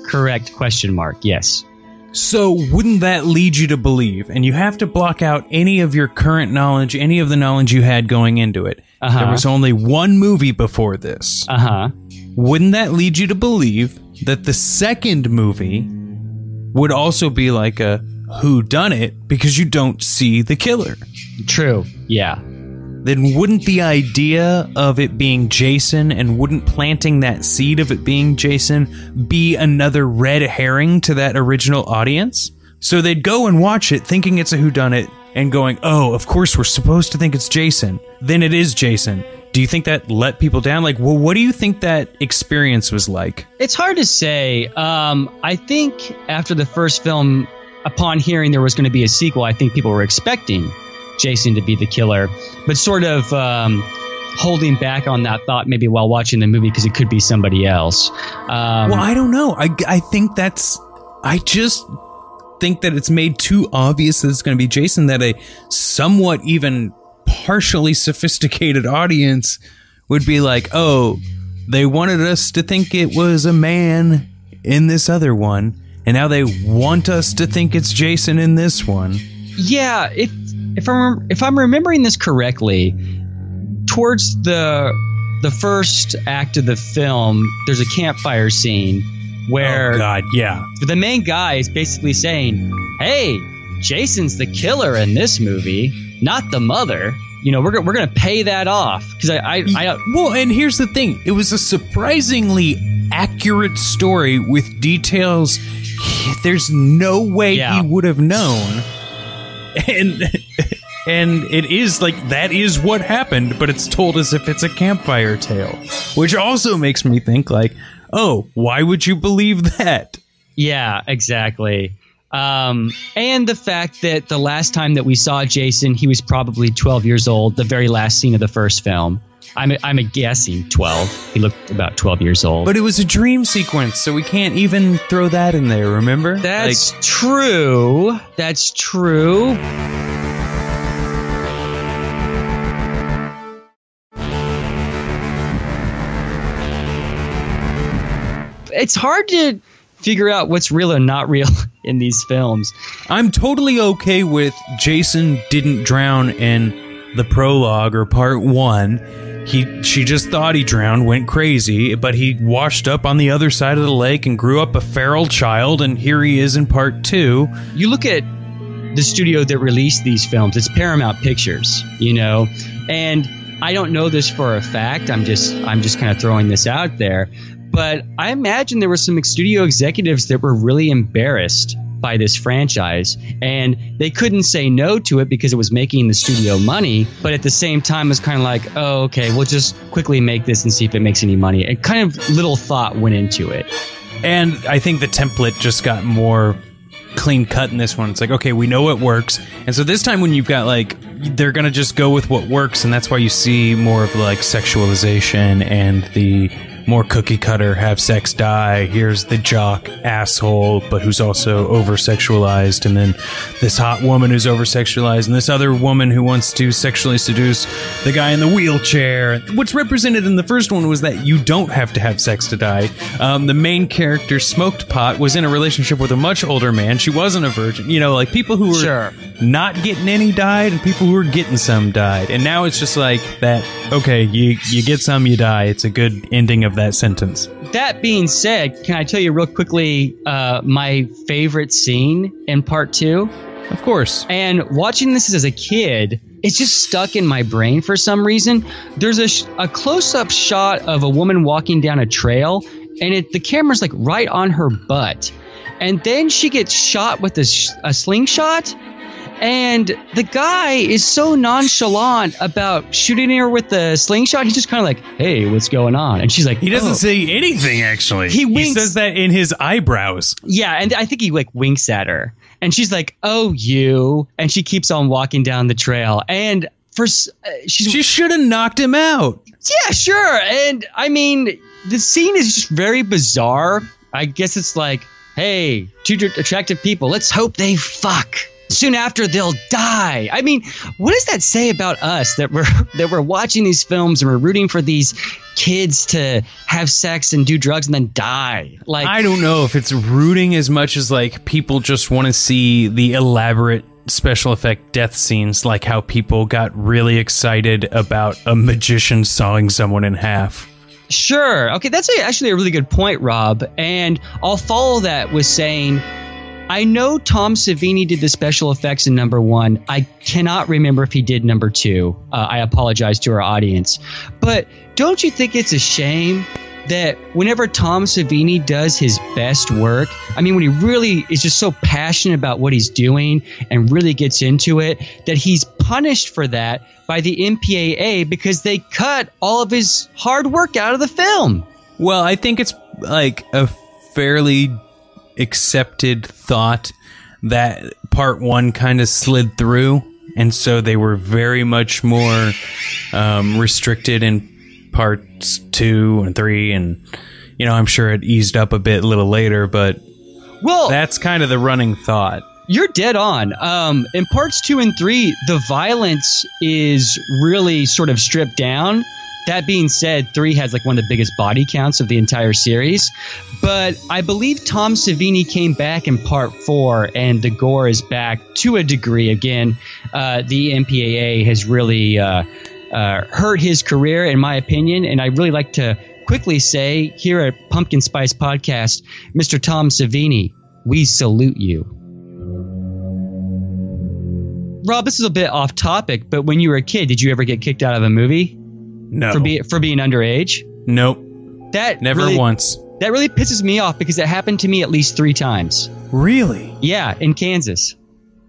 Correct 0.07 0.55
question 0.55 0.95
mark. 0.95 1.19
Yes. 1.21 1.65
So 2.13 2.53
wouldn't 2.73 3.01
that 3.01 3.25
lead 3.27 3.57
you 3.57 3.69
to 3.69 3.77
believe, 3.77 4.31
and 4.31 4.45
you 4.45 4.53
have 4.53 4.79
to 4.79 4.87
block 4.87 5.23
out 5.23 5.47
any 5.51 5.81
of 5.81 5.95
your 5.95 6.09
current 6.09 6.53
knowledge, 6.53 6.97
any 6.97 7.21
of 7.21 7.29
the 7.29 7.37
knowledge 7.37 7.73
you 7.73 7.83
had 7.83 8.09
going 8.09 8.39
into 8.39 8.67
it. 8.67 8.83
Uh-huh. 9.01 9.19
There 9.19 9.31
was 9.31 9.47
only 9.47 9.73
one 9.73 10.19
movie 10.19 10.53
before 10.53 10.97
this. 10.97 11.47
Uh 11.49 11.59
huh. 11.59 11.89
wouldn't 12.37 12.73
that 12.73 12.93
lead 12.93 13.19
you 13.19 13.27
to 13.29 13.35
believe 13.35 13.99
that 14.25 14.45
the 14.45 14.53
second 14.53 15.31
movie 15.31 15.87
would 16.73 16.93
also 16.93 17.31
be 17.31 17.51
like 17.51 17.81
a 17.81 17.99
who 18.43 18.63
done 18.63 18.93
it 18.93 19.27
because 19.27 19.59
you 19.59 19.65
don't 19.65 20.03
see 20.03 20.41
the 20.43 20.55
killer 20.55 20.95
True. 21.47 21.85
Yeah. 22.07 22.41
Then 23.05 23.35
wouldn't 23.35 23.65
the 23.65 23.83
idea 23.83 24.71
of 24.77 24.99
it 24.99 25.17
being 25.17 25.49
Jason 25.49 26.13
and 26.13 26.39
wouldn't 26.39 26.67
planting 26.67 27.21
that 27.21 27.45
seed 27.45 27.81
of 27.81 27.91
it 27.91 28.05
being 28.05 28.37
Jason 28.37 29.27
be 29.29 29.57
another 29.57 30.07
red 30.07 30.43
herring 30.43 31.01
to 31.03 31.15
that 31.15 31.37
original 31.37 31.85
audience? 31.85 32.53
So 32.81 33.01
they'd 33.01 33.23
go 33.23 33.47
and 33.47 33.61
watch 33.61 33.93
it 33.93 34.07
thinking 34.07 34.39
it's 34.39 34.53
a 34.53 34.57
who 34.57 34.71
done 34.71 34.93
it 34.93 35.09
and 35.35 35.53
going 35.53 35.79
oh 35.83 36.13
of 36.13 36.27
course 36.27 36.59
we're 36.59 36.65
supposed 36.65 37.13
to 37.13 37.19
think 37.19 37.35
it's 37.35 37.49
Jason. 37.49 38.01
Then 38.21 38.43
it 38.43 38.53
is 38.53 38.75
Jason. 38.75 39.25
Do 39.53 39.61
you 39.61 39.67
think 39.67 39.85
that 39.85 40.11
let 40.11 40.39
people 40.39 40.61
down? 40.61 40.83
Like 40.83 40.99
well 40.99 41.17
what 41.17 41.35
do 41.35 41.41
you 41.41 41.53
think 41.53 41.81
that 41.81 42.17
experience 42.21 42.91
was 42.91 43.09
like? 43.09 43.47
It's 43.59 43.75
hard 43.75 43.97
to 43.97 44.05
say. 44.05 44.67
Um, 44.69 45.31
I 45.43 45.57
think 45.57 46.17
after 46.29 46.55
the 46.55 46.67
first 46.67 47.03
film, 47.03 47.47
upon 47.85 48.19
hearing 48.19 48.51
there 48.51 48.61
was 48.61 48.75
going 48.75 48.85
to 48.85 48.91
be 48.91 49.05
a 49.05 49.09
sequel, 49.09 49.45
I 49.45 49.53
think 49.53 49.73
people 49.73 49.91
were 49.91 50.03
expecting 50.03 50.71
Jason 51.21 51.55
to 51.55 51.63
be 51.63 51.77
the 51.77 51.87
killer, 51.87 52.29
but 52.67 52.77
sort 52.77 53.05
of 53.05 53.33
um, 53.33 53.83
holding 54.37 54.77
back 54.77 55.07
on 55.07 55.23
that 55.25 55.41
thought 55.47 55.67
maybe 55.67 55.89
while 55.89 56.09
watching 56.09 56.41
the 56.41 56.47
movie 56.47 56.69
because 56.71 56.85
it 56.85 56.95
could 56.95 57.09
be 57.09 57.21
somebody 57.21 57.67
else. 57.67 58.11
Um, 58.49 58.91
Well, 58.91 59.01
I 59.01 59.15
don't 59.15 59.31
know. 59.31 59.55
I, 59.57 59.69
I 59.87 60.01
think 60.01 60.35
that's. 60.35 60.79
I 61.23 61.39
just 61.39 61.87
think 62.61 62.81
that 62.83 62.95
it's 62.95 63.11
made 63.11 63.39
too 63.39 63.69
obvious 63.73 64.23
that 64.23 64.29
it's 64.29 64.43
going 64.43 64.57
to 64.57 64.59
be 64.63 64.69
Jason 64.69 65.07
that 65.07 65.23
a 65.23 65.35
somewhat 65.69 66.41
even 66.45 66.93
partially 67.27 67.95
sophisticated 67.95 68.87
audience 68.87 69.59
would 70.09 70.25
be 70.27 70.41
like, 70.41 70.69
oh, 70.73 71.19
they 71.69 71.87
wanted 71.87 72.21
us 72.21 72.51
to 72.53 72.63
think 72.63 72.95
it 72.95 73.15
was 73.15 73.47
a 73.47 73.53
man 73.53 74.29
in 74.65 74.89
this 74.89 75.09
other 75.09 75.35
one, 75.35 75.81
and 76.05 76.15
now 76.15 76.29
they 76.29 76.45
want 76.65 77.09
us 77.09 77.33
to 77.35 77.47
think 77.47 77.75
it's 77.75 77.93
Jason 77.93 78.39
in 78.39 78.55
this 78.57 78.87
one. 78.87 79.15
Yeah, 79.57 80.11
if 80.15 80.31
if 80.77 80.89
I'm 80.89 81.27
if 81.31 81.43
I'm 81.43 81.59
remembering 81.59 82.03
this 82.03 82.17
correctly, 82.17 82.95
towards 83.87 84.41
the 84.43 84.93
the 85.43 85.51
first 85.51 86.17
act 86.27 86.57
of 86.57 86.67
the 86.67 86.77
film, 86.77 87.47
there's 87.67 87.81
a 87.81 87.87
campfire 87.97 88.51
scene 88.51 89.03
where 89.49 89.95
oh, 89.95 89.99
God, 89.99 90.25
yeah. 90.33 90.65
the 90.87 90.97
main 90.97 91.25
guy 91.25 91.55
is 91.55 91.69
basically 91.69 92.13
saying, 92.13 92.73
"Hey, 92.99 93.39
Jason's 93.81 94.39
the 94.39 94.47
killer 94.47 94.97
in 94.97 95.15
this 95.15 95.41
movie, 95.41 95.93
not 96.23 96.51
the 96.51 96.61
mother. 96.61 97.15
You 97.43 97.53
know, 97.53 97.61
we're 97.61 97.81
we're 97.81 97.95
gonna 97.95 98.07
pay 98.09 98.43
that 98.43 98.69
off 98.69 99.05
because 99.15 99.31
I 99.31 99.39
I, 99.39 99.65
I 99.77 99.99
Well, 100.15 100.33
and 100.35 100.53
here's 100.53 100.79
the 100.79 100.87
thing 100.89 101.21
it 101.25 101.33
was 101.33 101.53
a 101.53 101.59
surprisingly 101.59 102.77
accurate 103.13 103.77
story 103.77 104.39
with 104.39 104.81
details 104.81 105.59
there's 106.43 106.71
no 106.71 107.23
way 107.23 107.55
Yeah. 107.55 107.81
he 107.81 107.87
would 107.87 108.05
have 108.05 108.21
known. 108.21 108.83
And 109.87 110.40
and 111.07 111.45
it 111.45 111.67
is 111.67 112.03
like 112.03 112.29
that 112.29 112.53
is 112.53 112.79
what 112.79 113.01
happened, 113.01 113.59
but 113.59 113.71
it's 113.71 113.89
told 113.89 114.17
as 114.17 114.33
if 114.33 114.49
it's 114.49 114.63
a 114.63 114.69
campfire 114.69 115.37
tale, 115.37 115.77
which 116.15 116.35
also 116.35 116.77
makes 116.77 117.05
me 117.05 117.21
think 117.21 117.51
like, 117.51 117.75
"Oh, 118.13 118.49
why 118.55 118.83
would 118.83 119.07
you 119.07 119.17
believe 119.17 119.77
that?" 119.79 120.19
yeah 120.57 121.01
exactly." 121.07 121.95
Um, 122.33 122.93
and 123.17 123.49
the 123.49 123.57
fact 123.57 124.03
that 124.03 124.29
the 124.29 124.39
last 124.39 124.73
time 124.73 124.95
that 124.95 125.05
we 125.05 125.17
saw 125.17 125.45
Jason, 125.45 125.95
he 125.95 126.07
was 126.07 126.21
probably 126.21 126.71
12 126.71 127.05
years 127.05 127.27
old. 127.27 127.57
The 127.57 127.65
very 127.65 127.89
last 127.89 128.21
scene 128.21 128.35
of 128.35 128.41
the 128.41 128.49
first 128.49 128.85
film. 128.85 129.21
I'm 129.57 129.73
I'm 129.83 129.97
guessing 130.13 130.69
12. 130.69 131.33
He 131.35 131.41
looked 131.41 131.71
about 131.71 131.97
12 131.97 132.23
years 132.23 132.45
old. 132.45 132.67
But 132.67 132.77
it 132.77 132.83
was 132.83 132.99
a 132.99 133.05
dream 133.05 133.45
sequence, 133.45 133.97
so 133.97 134.13
we 134.13 134.23
can't 134.23 134.55
even 134.55 134.99
throw 135.09 135.29
that 135.29 135.55
in 135.55 135.69
there, 135.69 135.91
remember? 135.91 136.39
That's 136.39 136.95
true. 137.01 138.19
That's 138.37 138.71
true. 138.71 139.57
It's 148.81 148.95
hard 148.95 149.29
to 149.29 149.61
figure 149.97 150.29
out 150.29 150.49
what's 150.49 150.71
real 150.71 150.93
and 150.93 151.07
not 151.07 151.29
real 151.29 151.49
in 151.85 151.99
these 151.99 152.25
films. 152.25 152.73
I'm 153.09 153.31
totally 153.31 153.81
okay 153.81 154.25
with 154.25 154.55
Jason 154.79 155.39
didn't 155.51 155.85
drown 155.85 156.31
in 156.31 157.15
the 157.17 157.25
prologue 157.25 157.95
or 157.95 158.07
part 158.07 158.41
one. 158.43 159.45
He 159.47 159.83
she 159.83 160.05
just 160.05 160.29
thought 160.29 160.55
he 160.55 160.65
drowned, 160.65 161.07
went 161.07 161.27
crazy, 161.27 161.95
but 161.95 162.15
he 162.15 162.37
washed 162.41 162.87
up 162.87 163.07
on 163.07 163.17
the 163.17 163.31
other 163.31 163.51
side 163.51 163.79
of 163.79 163.85
the 163.85 163.93
lake 163.93 164.27
and 164.27 164.39
grew 164.39 164.61
up 164.61 164.77
a 164.77 164.81
feral 164.81 165.27
child, 165.27 165.81
and 165.81 165.99
here 165.99 166.23
he 166.23 166.39
is 166.39 166.57
in 166.57 166.67
part 166.67 167.03
two. 167.05 167.49
You 167.75 167.89
look 167.89 168.05
at 168.05 168.23
the 168.95 169.03
studio 169.03 169.43
that 169.45 169.59
released 169.59 170.05
these 170.05 170.27
films, 170.27 170.57
it's 170.57 170.69
Paramount 170.69 171.19
Pictures, 171.19 171.83
you 171.99 172.13
know, 172.13 172.47
and 172.89 173.29
I 173.63 173.73
don't 173.73 173.93
know 173.93 174.09
this 174.09 174.29
for 174.29 174.57
a 174.57 174.63
fact. 174.63 175.11
I'm 175.11 175.25
just 175.25 175.55
I'm 175.55 175.81
just 175.81 175.99
kind 175.99 176.13
of 176.13 176.21
throwing 176.21 176.49
this 176.49 176.67
out 176.67 176.99
there. 176.99 177.29
But 177.71 178.05
I 178.19 178.31
imagine 178.31 178.81
there 178.81 178.89
were 178.89 178.97
some 178.97 179.23
studio 179.23 179.65
executives 179.65 180.29
that 180.29 180.43
were 180.43 180.55
really 180.55 180.91
embarrassed 180.91 181.77
by 182.01 182.17
this 182.17 182.35
franchise 182.35 183.19
and 183.43 183.77
they 183.99 184.09
couldn't 184.09 184.45
say 184.45 184.71
no 184.71 184.99
to 184.99 185.19
it 185.19 185.29
because 185.29 185.53
it 185.53 185.57
was 185.57 185.71
making 185.71 186.09
the 186.09 186.15
studio 186.15 186.59
money 186.59 187.07
but 187.21 187.35
at 187.35 187.43
the 187.43 187.51
same 187.51 187.83
time 187.83 188.11
it's 188.11 188.19
kind 188.19 188.39
of 188.39 188.43
like 188.43 188.75
oh 188.75 189.03
okay 189.03 189.31
we'll 189.37 189.45
just 189.45 189.77
quickly 189.91 190.19
make 190.19 190.47
this 190.47 190.63
and 190.63 190.73
see 190.73 190.87
if 190.87 190.95
it 190.95 191.01
makes 191.01 191.23
any 191.23 191.37
money 191.37 191.63
and 191.63 191.83
kind 191.83 192.01
of 192.01 192.31
little 192.31 192.57
thought 192.57 192.97
went 192.97 193.15
into 193.15 193.51
it 193.51 193.67
And 194.23 194.55
I 194.67 194.79
think 194.79 195.01
the 195.01 195.07
template 195.07 195.59
just 195.59 195.83
got 195.83 196.05
more 196.05 196.57
clean 197.17 197.47
cut 197.47 197.71
in 197.71 197.79
this 197.79 197.97
one. 197.97 198.11
It's 198.11 198.21
like, 198.21 198.31
okay, 198.31 198.53
we 198.53 198.67
know 198.67 198.91
it 198.91 198.99
works. 198.99 199.41
And 199.67 199.75
so 199.75 199.83
this 199.83 200.03
time 200.03 200.21
when 200.21 200.35
you've 200.35 200.47
got 200.47 200.67
like 200.67 200.97
they're 201.37 201.53
to 201.53 201.71
just 201.71 201.97
go 201.97 202.11
with 202.11 202.31
what 202.31 202.49
works 202.49 202.85
and 202.85 202.93
that's 202.93 203.11
why 203.11 203.19
you 203.19 203.29
see 203.29 203.75
more 203.75 204.05
of 204.05 204.15
like 204.17 204.39
sexualization 204.39 205.63
and 205.63 206.05
the 206.15 206.49
more 206.87 207.05
cookie 207.05 207.39
cutter 207.39 207.75
have 207.75 208.01
sex 208.01 208.33
die. 208.33 208.87
Here's 208.87 209.25
the 209.25 209.39
jock 209.39 209.89
asshole 209.89 210.83
but 210.91 211.03
who's 211.03 211.21
also 211.21 211.69
over 211.69 211.93
sexualized 211.93 212.87
and 212.87 212.97
then 212.97 213.15
this 213.61 213.79
hot 213.79 214.03
woman 214.03 214.31
who's 214.31 214.47
over 214.47 214.65
sexualized 214.65 215.27
and 215.27 215.35
this 215.35 215.49
other 215.49 215.73
woman 215.75 216.11
who 216.11 216.23
wants 216.23 216.53
to 216.55 216.73
sexually 216.73 217.19
seduce 217.19 217.67
the 218.05 218.13
guy 218.13 218.31
in 218.33 218.41
the 218.41 218.49
wheelchair. 218.49 219.41
What's 219.55 219.75
represented 219.75 220.25
in 220.27 220.37
the 220.37 220.43
first 220.43 220.73
one 220.73 220.89
was 220.89 221.01
that 221.03 221.25
you 221.25 221.39
don't 221.43 221.71
have 221.71 221.93
to 221.95 222.01
have 222.01 222.21
sex 222.21 222.47
to 222.49 222.57
die. 222.57 222.89
Um, 223.19 223.47
the 223.47 223.55
main 223.55 223.87
character 223.87 224.41
smoked 224.41 224.89
pot 224.89 225.19
was 225.19 225.37
in 225.37 225.45
a 225.45 225.49
relationship 225.49 225.99
with 225.99 226.13
a 226.13 226.17
much 226.17 226.45
older 226.45 226.73
man. 226.73 226.99
She 226.99 227.11
wasn't 227.11 227.47
a 227.47 227.51
virgin. 227.51 227.91
You 227.91 228.01
know 228.01 228.15
like 228.15 228.33
people 228.33 228.57
who 228.57 228.69
were 228.69 228.75
Sure. 228.75 229.13
not 229.41 229.75
getting 229.83 230.09
any 230.09 230.33
died 230.33 230.73
and 230.73 230.81
people 230.83 231.07
who 231.07 231.13
were 231.13 231.25
getting 231.25 231.57
some 231.57 231.93
died. 231.93 232.31
And 232.31 232.43
now 232.43 232.65
it's 232.65 232.79
just 232.79 232.97
like 232.97 233.21
that 233.41 233.65
okay 233.93 234.23
you 234.23 234.57
you 234.71 234.83
get 234.83 235.01
some 235.01 235.27
you 235.27 235.37
die. 235.37 235.65
It's 235.65 235.85
a 235.85 235.91
good 235.91 236.27
ending 236.33 236.65
of 236.65 236.70
that 236.75 236.95
sentence 236.95 237.49
that 237.73 238.01
being 238.03 238.27
said 238.27 238.83
can 238.85 238.97
i 238.97 239.05
tell 239.05 239.21
you 239.21 239.33
real 239.33 239.47
quickly 239.47 240.17
uh, 240.27 240.61
my 240.65 241.09
favorite 241.27 241.73
scene 241.73 242.33
in 242.47 242.63
part 242.63 242.93
two 242.93 243.29
of 243.71 243.81
course 243.83 244.27
And 244.29 244.69
watching 244.71 245.13
this 245.15 245.33
as 245.33 245.45
a 245.45 245.51
kid, 245.53 246.21
it's 246.43 246.59
just 246.59 246.83
stuck 246.83 247.15
in 247.15 247.25
my 247.25 247.45
brain 247.45 247.83
for 247.83 247.97
some 247.97 248.27
reason. 248.27 248.65
There's 248.97 249.19
a, 249.19 249.29
sh- 249.29 249.45
a 249.59 249.69
close 249.69 250.13
up 250.13 250.33
shot 250.33 250.81
of 250.89 251.05
a 251.05 251.09
woman 251.09 251.45
walking 251.45 251.81
down 251.81 252.01
a 252.01 252.07
trail, 252.07 252.65
and 253.01 253.15
it, 253.15 253.31
the 253.31 253.39
camera's 253.39 253.81
like 253.81 253.93
right 253.95 254.27
on 254.27 254.51
her 254.51 254.71
butt. 254.71 255.31
And 255.79 256.03
then 256.03 256.31
she 256.31 256.51
gets 256.51 256.73
shot 256.73 257.21
with 257.21 257.39
a, 257.39 257.45
sh- 257.45 257.71
a 257.85 257.95
slingshot. 257.95 258.75
And 259.41 259.89
the 260.15 260.23
guy 260.23 260.73
is 260.73 261.03
so 261.05 261.35
nonchalant 261.35 262.37
about 262.41 262.95
shooting 262.95 263.31
her 263.39 263.49
with 263.49 263.71
the 263.71 263.97
slingshot. 263.97 264.45
He's 264.45 264.55
just 264.55 264.69
kind 264.69 264.81
of 264.81 264.85
like, 264.85 264.99
hey, 265.19 265.51
what's 265.51 265.69
going 265.69 265.95
on? 265.95 266.21
And 266.21 266.31
she's 266.31 266.47
like, 266.47 266.59
he 266.59 266.69
doesn't 266.69 266.91
"Oh." 266.91 266.95
say 266.95 267.27
anything 267.31 267.81
actually 267.83 268.29
He 268.31 268.45
winks. 268.45 268.75
says 268.75 268.95
that 268.95 269.17
in 269.17 269.31
his 269.31 269.55
eyebrows 269.59 270.35
Yeah, 270.45 270.75
and 270.75 270.93
I 270.93 271.07
think 271.07 271.23
he 271.23 271.31
like 271.31 271.49
winks 271.55 271.89
at 271.89 272.07
her, 272.07 272.35
and 272.61 272.75
she's 272.75 272.93
like, 272.93 273.17
"Oh, 273.23 273.53
you," 273.53 274.29
and 274.39 274.53
she 274.53 274.63
keeps 274.63 274.91
on 274.91 275.09
walking 275.09 275.43
down 275.43 275.69
the 275.69 275.75
trail, 275.75 276.23
and 276.29 276.69
for 276.93 277.05
uh, 277.05 277.51
she 277.67 278.03
should 278.03 278.31
have 278.31 278.41
knocked 278.41 278.79
him 278.79 278.95
out 278.95 279.41
yeah, 279.47 279.93
sure, 279.93 280.39
and 280.43 280.87
I 280.95 281.09
mean 281.09 281.59
the 281.89 281.99
scene 281.99 282.37
is 282.37 282.55
just 282.55 282.69
very 282.71 283.03
bizarre. 283.03 283.83
I 284.13 284.25
guess 284.25 284.57
it's 284.57 284.75
like, 284.77 285.03
hey, 285.37 285.87
two 286.05 286.17
attractive 286.37 286.83
people, 286.83 287.09
let's 287.11 287.31
hope 287.31 287.57
they 287.57 287.77
fuck. 287.77 288.37
Soon 288.71 288.95
after 288.95 289.27
they'll 289.27 289.53
die. 289.69 290.29
I 290.33 290.43
mean, 290.43 290.63
what 290.99 291.13
does 291.13 291.25
that 291.27 291.43
say 291.43 291.71
about 291.71 292.01
us 292.03 292.37
that 292.37 292.53
we're 292.53 292.63
that 292.99 293.11
we're 293.11 293.21
watching 293.21 293.65
these 293.65 293.83
films 293.83 294.23
and 294.23 294.31
we're 294.31 294.39
rooting 294.39 294.69
for 294.69 294.81
these 294.81 295.13
kids 295.57 296.07
to 296.07 296.43
have 296.67 296.89
sex 296.89 297.33
and 297.33 297.45
do 297.45 297.59
drugs 297.59 297.87
and 297.87 297.95
then 297.95 298.11
die? 298.15 298.79
Like 298.87 299.07
I 299.07 299.23
don't 299.23 299.41
know 299.41 299.65
if 299.65 299.75
it's 299.75 299.93
rooting 299.93 300.55
as 300.55 300.71
much 300.71 300.97
as 300.97 301.11
like 301.11 301.45
people 301.45 301.81
just 301.81 302.11
want 302.11 302.27
to 302.27 302.33
see 302.33 302.89
the 302.89 303.15
elaborate 303.15 303.85
special 304.07 304.53
effect 304.53 304.93
death 304.93 305.15
scenes, 305.15 305.65
like 305.65 305.85
how 305.85 306.01
people 306.01 306.47
got 306.47 306.77
really 306.77 307.19
excited 307.19 307.85
about 307.93 308.41
a 308.47 308.55
magician 308.55 309.25
sawing 309.25 309.71
someone 309.71 310.05
in 310.05 310.15
half. 310.15 310.69
Sure. 311.09 311.73
Okay, 311.75 311.89
that's 311.89 312.09
actually 312.21 312.51
a 312.51 312.55
really 312.57 312.71
good 312.71 312.89
point, 312.89 313.21
Rob. 313.21 313.65
And 313.77 314.21
I'll 314.43 314.57
follow 314.57 315.01
that 315.01 315.33
with 315.33 315.45
saying 315.45 316.01
I 316.71 316.85
know 316.85 317.19
Tom 317.19 317.55
Savini 317.55 318.07
did 318.07 318.21
the 318.21 318.29
special 318.29 318.71
effects 318.71 319.09
in 319.09 319.17
number 319.17 319.41
one. 319.41 319.83
I 319.89 320.03
cannot 320.21 320.69
remember 320.69 321.03
if 321.03 321.13
he 321.13 321.21
did 321.21 321.45
number 321.45 321.69
two. 321.69 322.15
Uh, 322.33 322.47
I 322.49 322.59
apologize 322.59 323.19
to 323.21 323.33
our 323.33 323.41
audience. 323.41 323.99
But 324.39 324.69
don't 324.95 325.21
you 325.21 325.33
think 325.33 325.57
it's 325.57 325.73
a 325.73 325.81
shame 325.81 326.47
that 326.87 327.19
whenever 327.35 327.67
Tom 327.67 328.05
Savini 328.05 328.65
does 328.65 328.97
his 328.97 329.19
best 329.35 329.73
work, 329.73 330.09
I 330.37 330.43
mean, 330.43 330.55
when 330.55 330.63
he 330.63 330.69
really 330.69 331.27
is 331.29 331.43
just 331.43 331.59
so 331.59 331.73
passionate 331.73 332.37
about 332.37 332.61
what 332.61 332.73
he's 332.73 332.89
doing 332.89 333.43
and 333.69 333.91
really 333.91 334.15
gets 334.15 334.41
into 334.41 334.79
it, 334.79 335.01
that 335.27 335.37
he's 335.37 335.65
punished 335.65 336.33
for 336.33 336.47
that 336.47 336.87
by 337.09 337.21
the 337.21 337.37
MPAA 337.37 338.31
because 338.31 338.63
they 338.63 338.79
cut 338.79 339.29
all 339.43 339.61
of 339.63 339.73
his 339.73 340.09
hard 340.15 340.47
work 340.47 340.77
out 340.77 340.95
of 340.95 341.01
the 341.01 341.09
film. 341.09 341.67
Well, 341.99 342.23
I 342.23 342.37
think 342.37 342.61
it's 342.61 342.75
like 343.01 343.45
a 343.53 343.69
fairly 344.15 344.71
accepted 345.41 346.27
thought 346.27 346.93
that 347.43 347.95
part 348.11 348.41
one 348.41 348.73
kind 348.73 349.01
of 349.01 349.09
slid 349.09 349.57
through, 349.57 350.03
and 350.37 350.55
so 350.55 350.81
they 350.81 350.97
were 350.97 351.17
very 351.17 351.65
much 351.65 352.05
more 352.05 352.53
um, 353.13 353.59
restricted 353.59 354.23
in 354.23 354.89
parts 354.93 355.59
two 355.73 356.23
and 356.25 356.35
three, 356.35 356.73
and 356.73 357.03
you 357.59 357.67
know, 357.67 357.73
I'm 357.73 357.87
sure 357.87 358.11
it 358.11 358.25
eased 358.25 358.57
up 358.57 358.73
a 358.73 358.79
bit 358.79 359.05
a 359.05 359.07
little 359.07 359.29
later, 359.29 359.67
but 359.67 359.99
Well, 360.63 360.89
that's 360.89 361.19
kind 361.19 361.43
of 361.43 361.49
the 361.49 361.59
running 361.59 361.95
thought. 361.95 362.43
You're 362.69 362.89
dead 362.89 363.17
on. 363.17 363.53
Um, 363.61 364.07
in 364.15 364.27
parts 364.27 364.61
two 364.61 364.79
and 364.79 364.93
three, 364.99 365.35
the 365.49 365.61
violence 365.69 366.47
is 366.63 367.19
really 367.43 367.85
sort 367.85 368.09
of 368.09 368.21
stripped 368.21 368.57
down. 368.57 369.05
That 369.47 369.67
being 369.67 369.89
said, 369.89 370.33
three 370.35 370.55
has 370.55 370.73
like 370.73 370.85
one 370.85 370.99
of 370.99 371.05
the 371.05 371.09
biggest 371.09 371.33
body 371.37 371.65
counts 371.65 372.01
of 372.01 372.09
the 372.09 372.19
entire 372.19 372.53
series. 372.53 373.11
But 373.63 373.99
I 374.11 374.21
believe 374.21 374.65
Tom 374.65 374.95
Savini 374.95 375.49
came 375.49 375.73
back 375.73 376.07
in 376.07 376.19
part 376.19 376.53
four, 376.53 377.11
and 377.15 377.43
the 377.43 377.51
gore 377.51 377.89
is 377.89 378.03
back 378.03 378.41
to 378.57 378.77
a 378.77 378.83
degree. 378.83 379.31
Again, 379.31 379.77
uh, 380.13 380.43
the 380.43 380.73
MPAA 380.73 381.45
has 381.47 381.65
really 381.65 382.19
uh, 382.19 382.45
uh, 382.93 383.25
hurt 383.27 383.61
his 383.61 383.83
career, 383.83 384.25
in 384.25 384.39
my 384.39 384.55
opinion. 384.57 385.05
And 385.05 385.21
I 385.21 385.27
really 385.27 385.51
like 385.51 385.73
to 385.75 385.99
quickly 386.27 386.59
say 386.59 387.13
here 387.17 387.41
at 387.41 387.71
Pumpkin 387.71 388.01
Spice 388.01 388.33
Podcast, 388.33 389.03
Mr. 389.35 389.61
Tom 389.61 389.89
Savini, 389.89 390.53
we 390.85 391.05
salute 391.05 391.57
you. 391.57 391.97
Rob, 394.87 395.05
this 395.05 395.19
is 395.19 395.27
a 395.27 395.31
bit 395.31 395.51
off 395.51 395.75
topic, 395.75 396.31
but 396.31 396.43
when 396.43 396.61
you 396.61 396.71
were 396.71 396.77
a 396.77 396.83
kid, 396.83 397.07
did 397.07 397.21
you 397.21 397.31
ever 397.31 397.45
get 397.45 397.61
kicked 397.61 397.83
out 397.83 397.95
of 397.95 398.03
a 398.03 398.11
movie 398.11 398.60
No, 399.11 399.33
for, 399.33 399.41
be, 399.41 399.61
for 399.63 399.81
being 399.81 399.99
underage? 399.99 400.63
nope, 400.87 401.19
That 401.73 402.01
never 402.01 402.21
really, 402.21 402.37
once. 402.37 402.77
That 403.01 403.13
really 403.13 403.29
pisses 403.29 403.63
me 403.63 403.79
off 403.81 403.99
because 403.99 404.19
it 404.19 404.27
happened 404.27 404.61
to 404.61 404.69
me 404.69 404.83
at 404.83 404.91
least 404.91 405.17
three 405.17 405.35
times. 405.35 405.91
Really, 406.13 406.75
Yeah, 406.81 407.17
in 407.21 407.35
Kansas. 407.35 407.95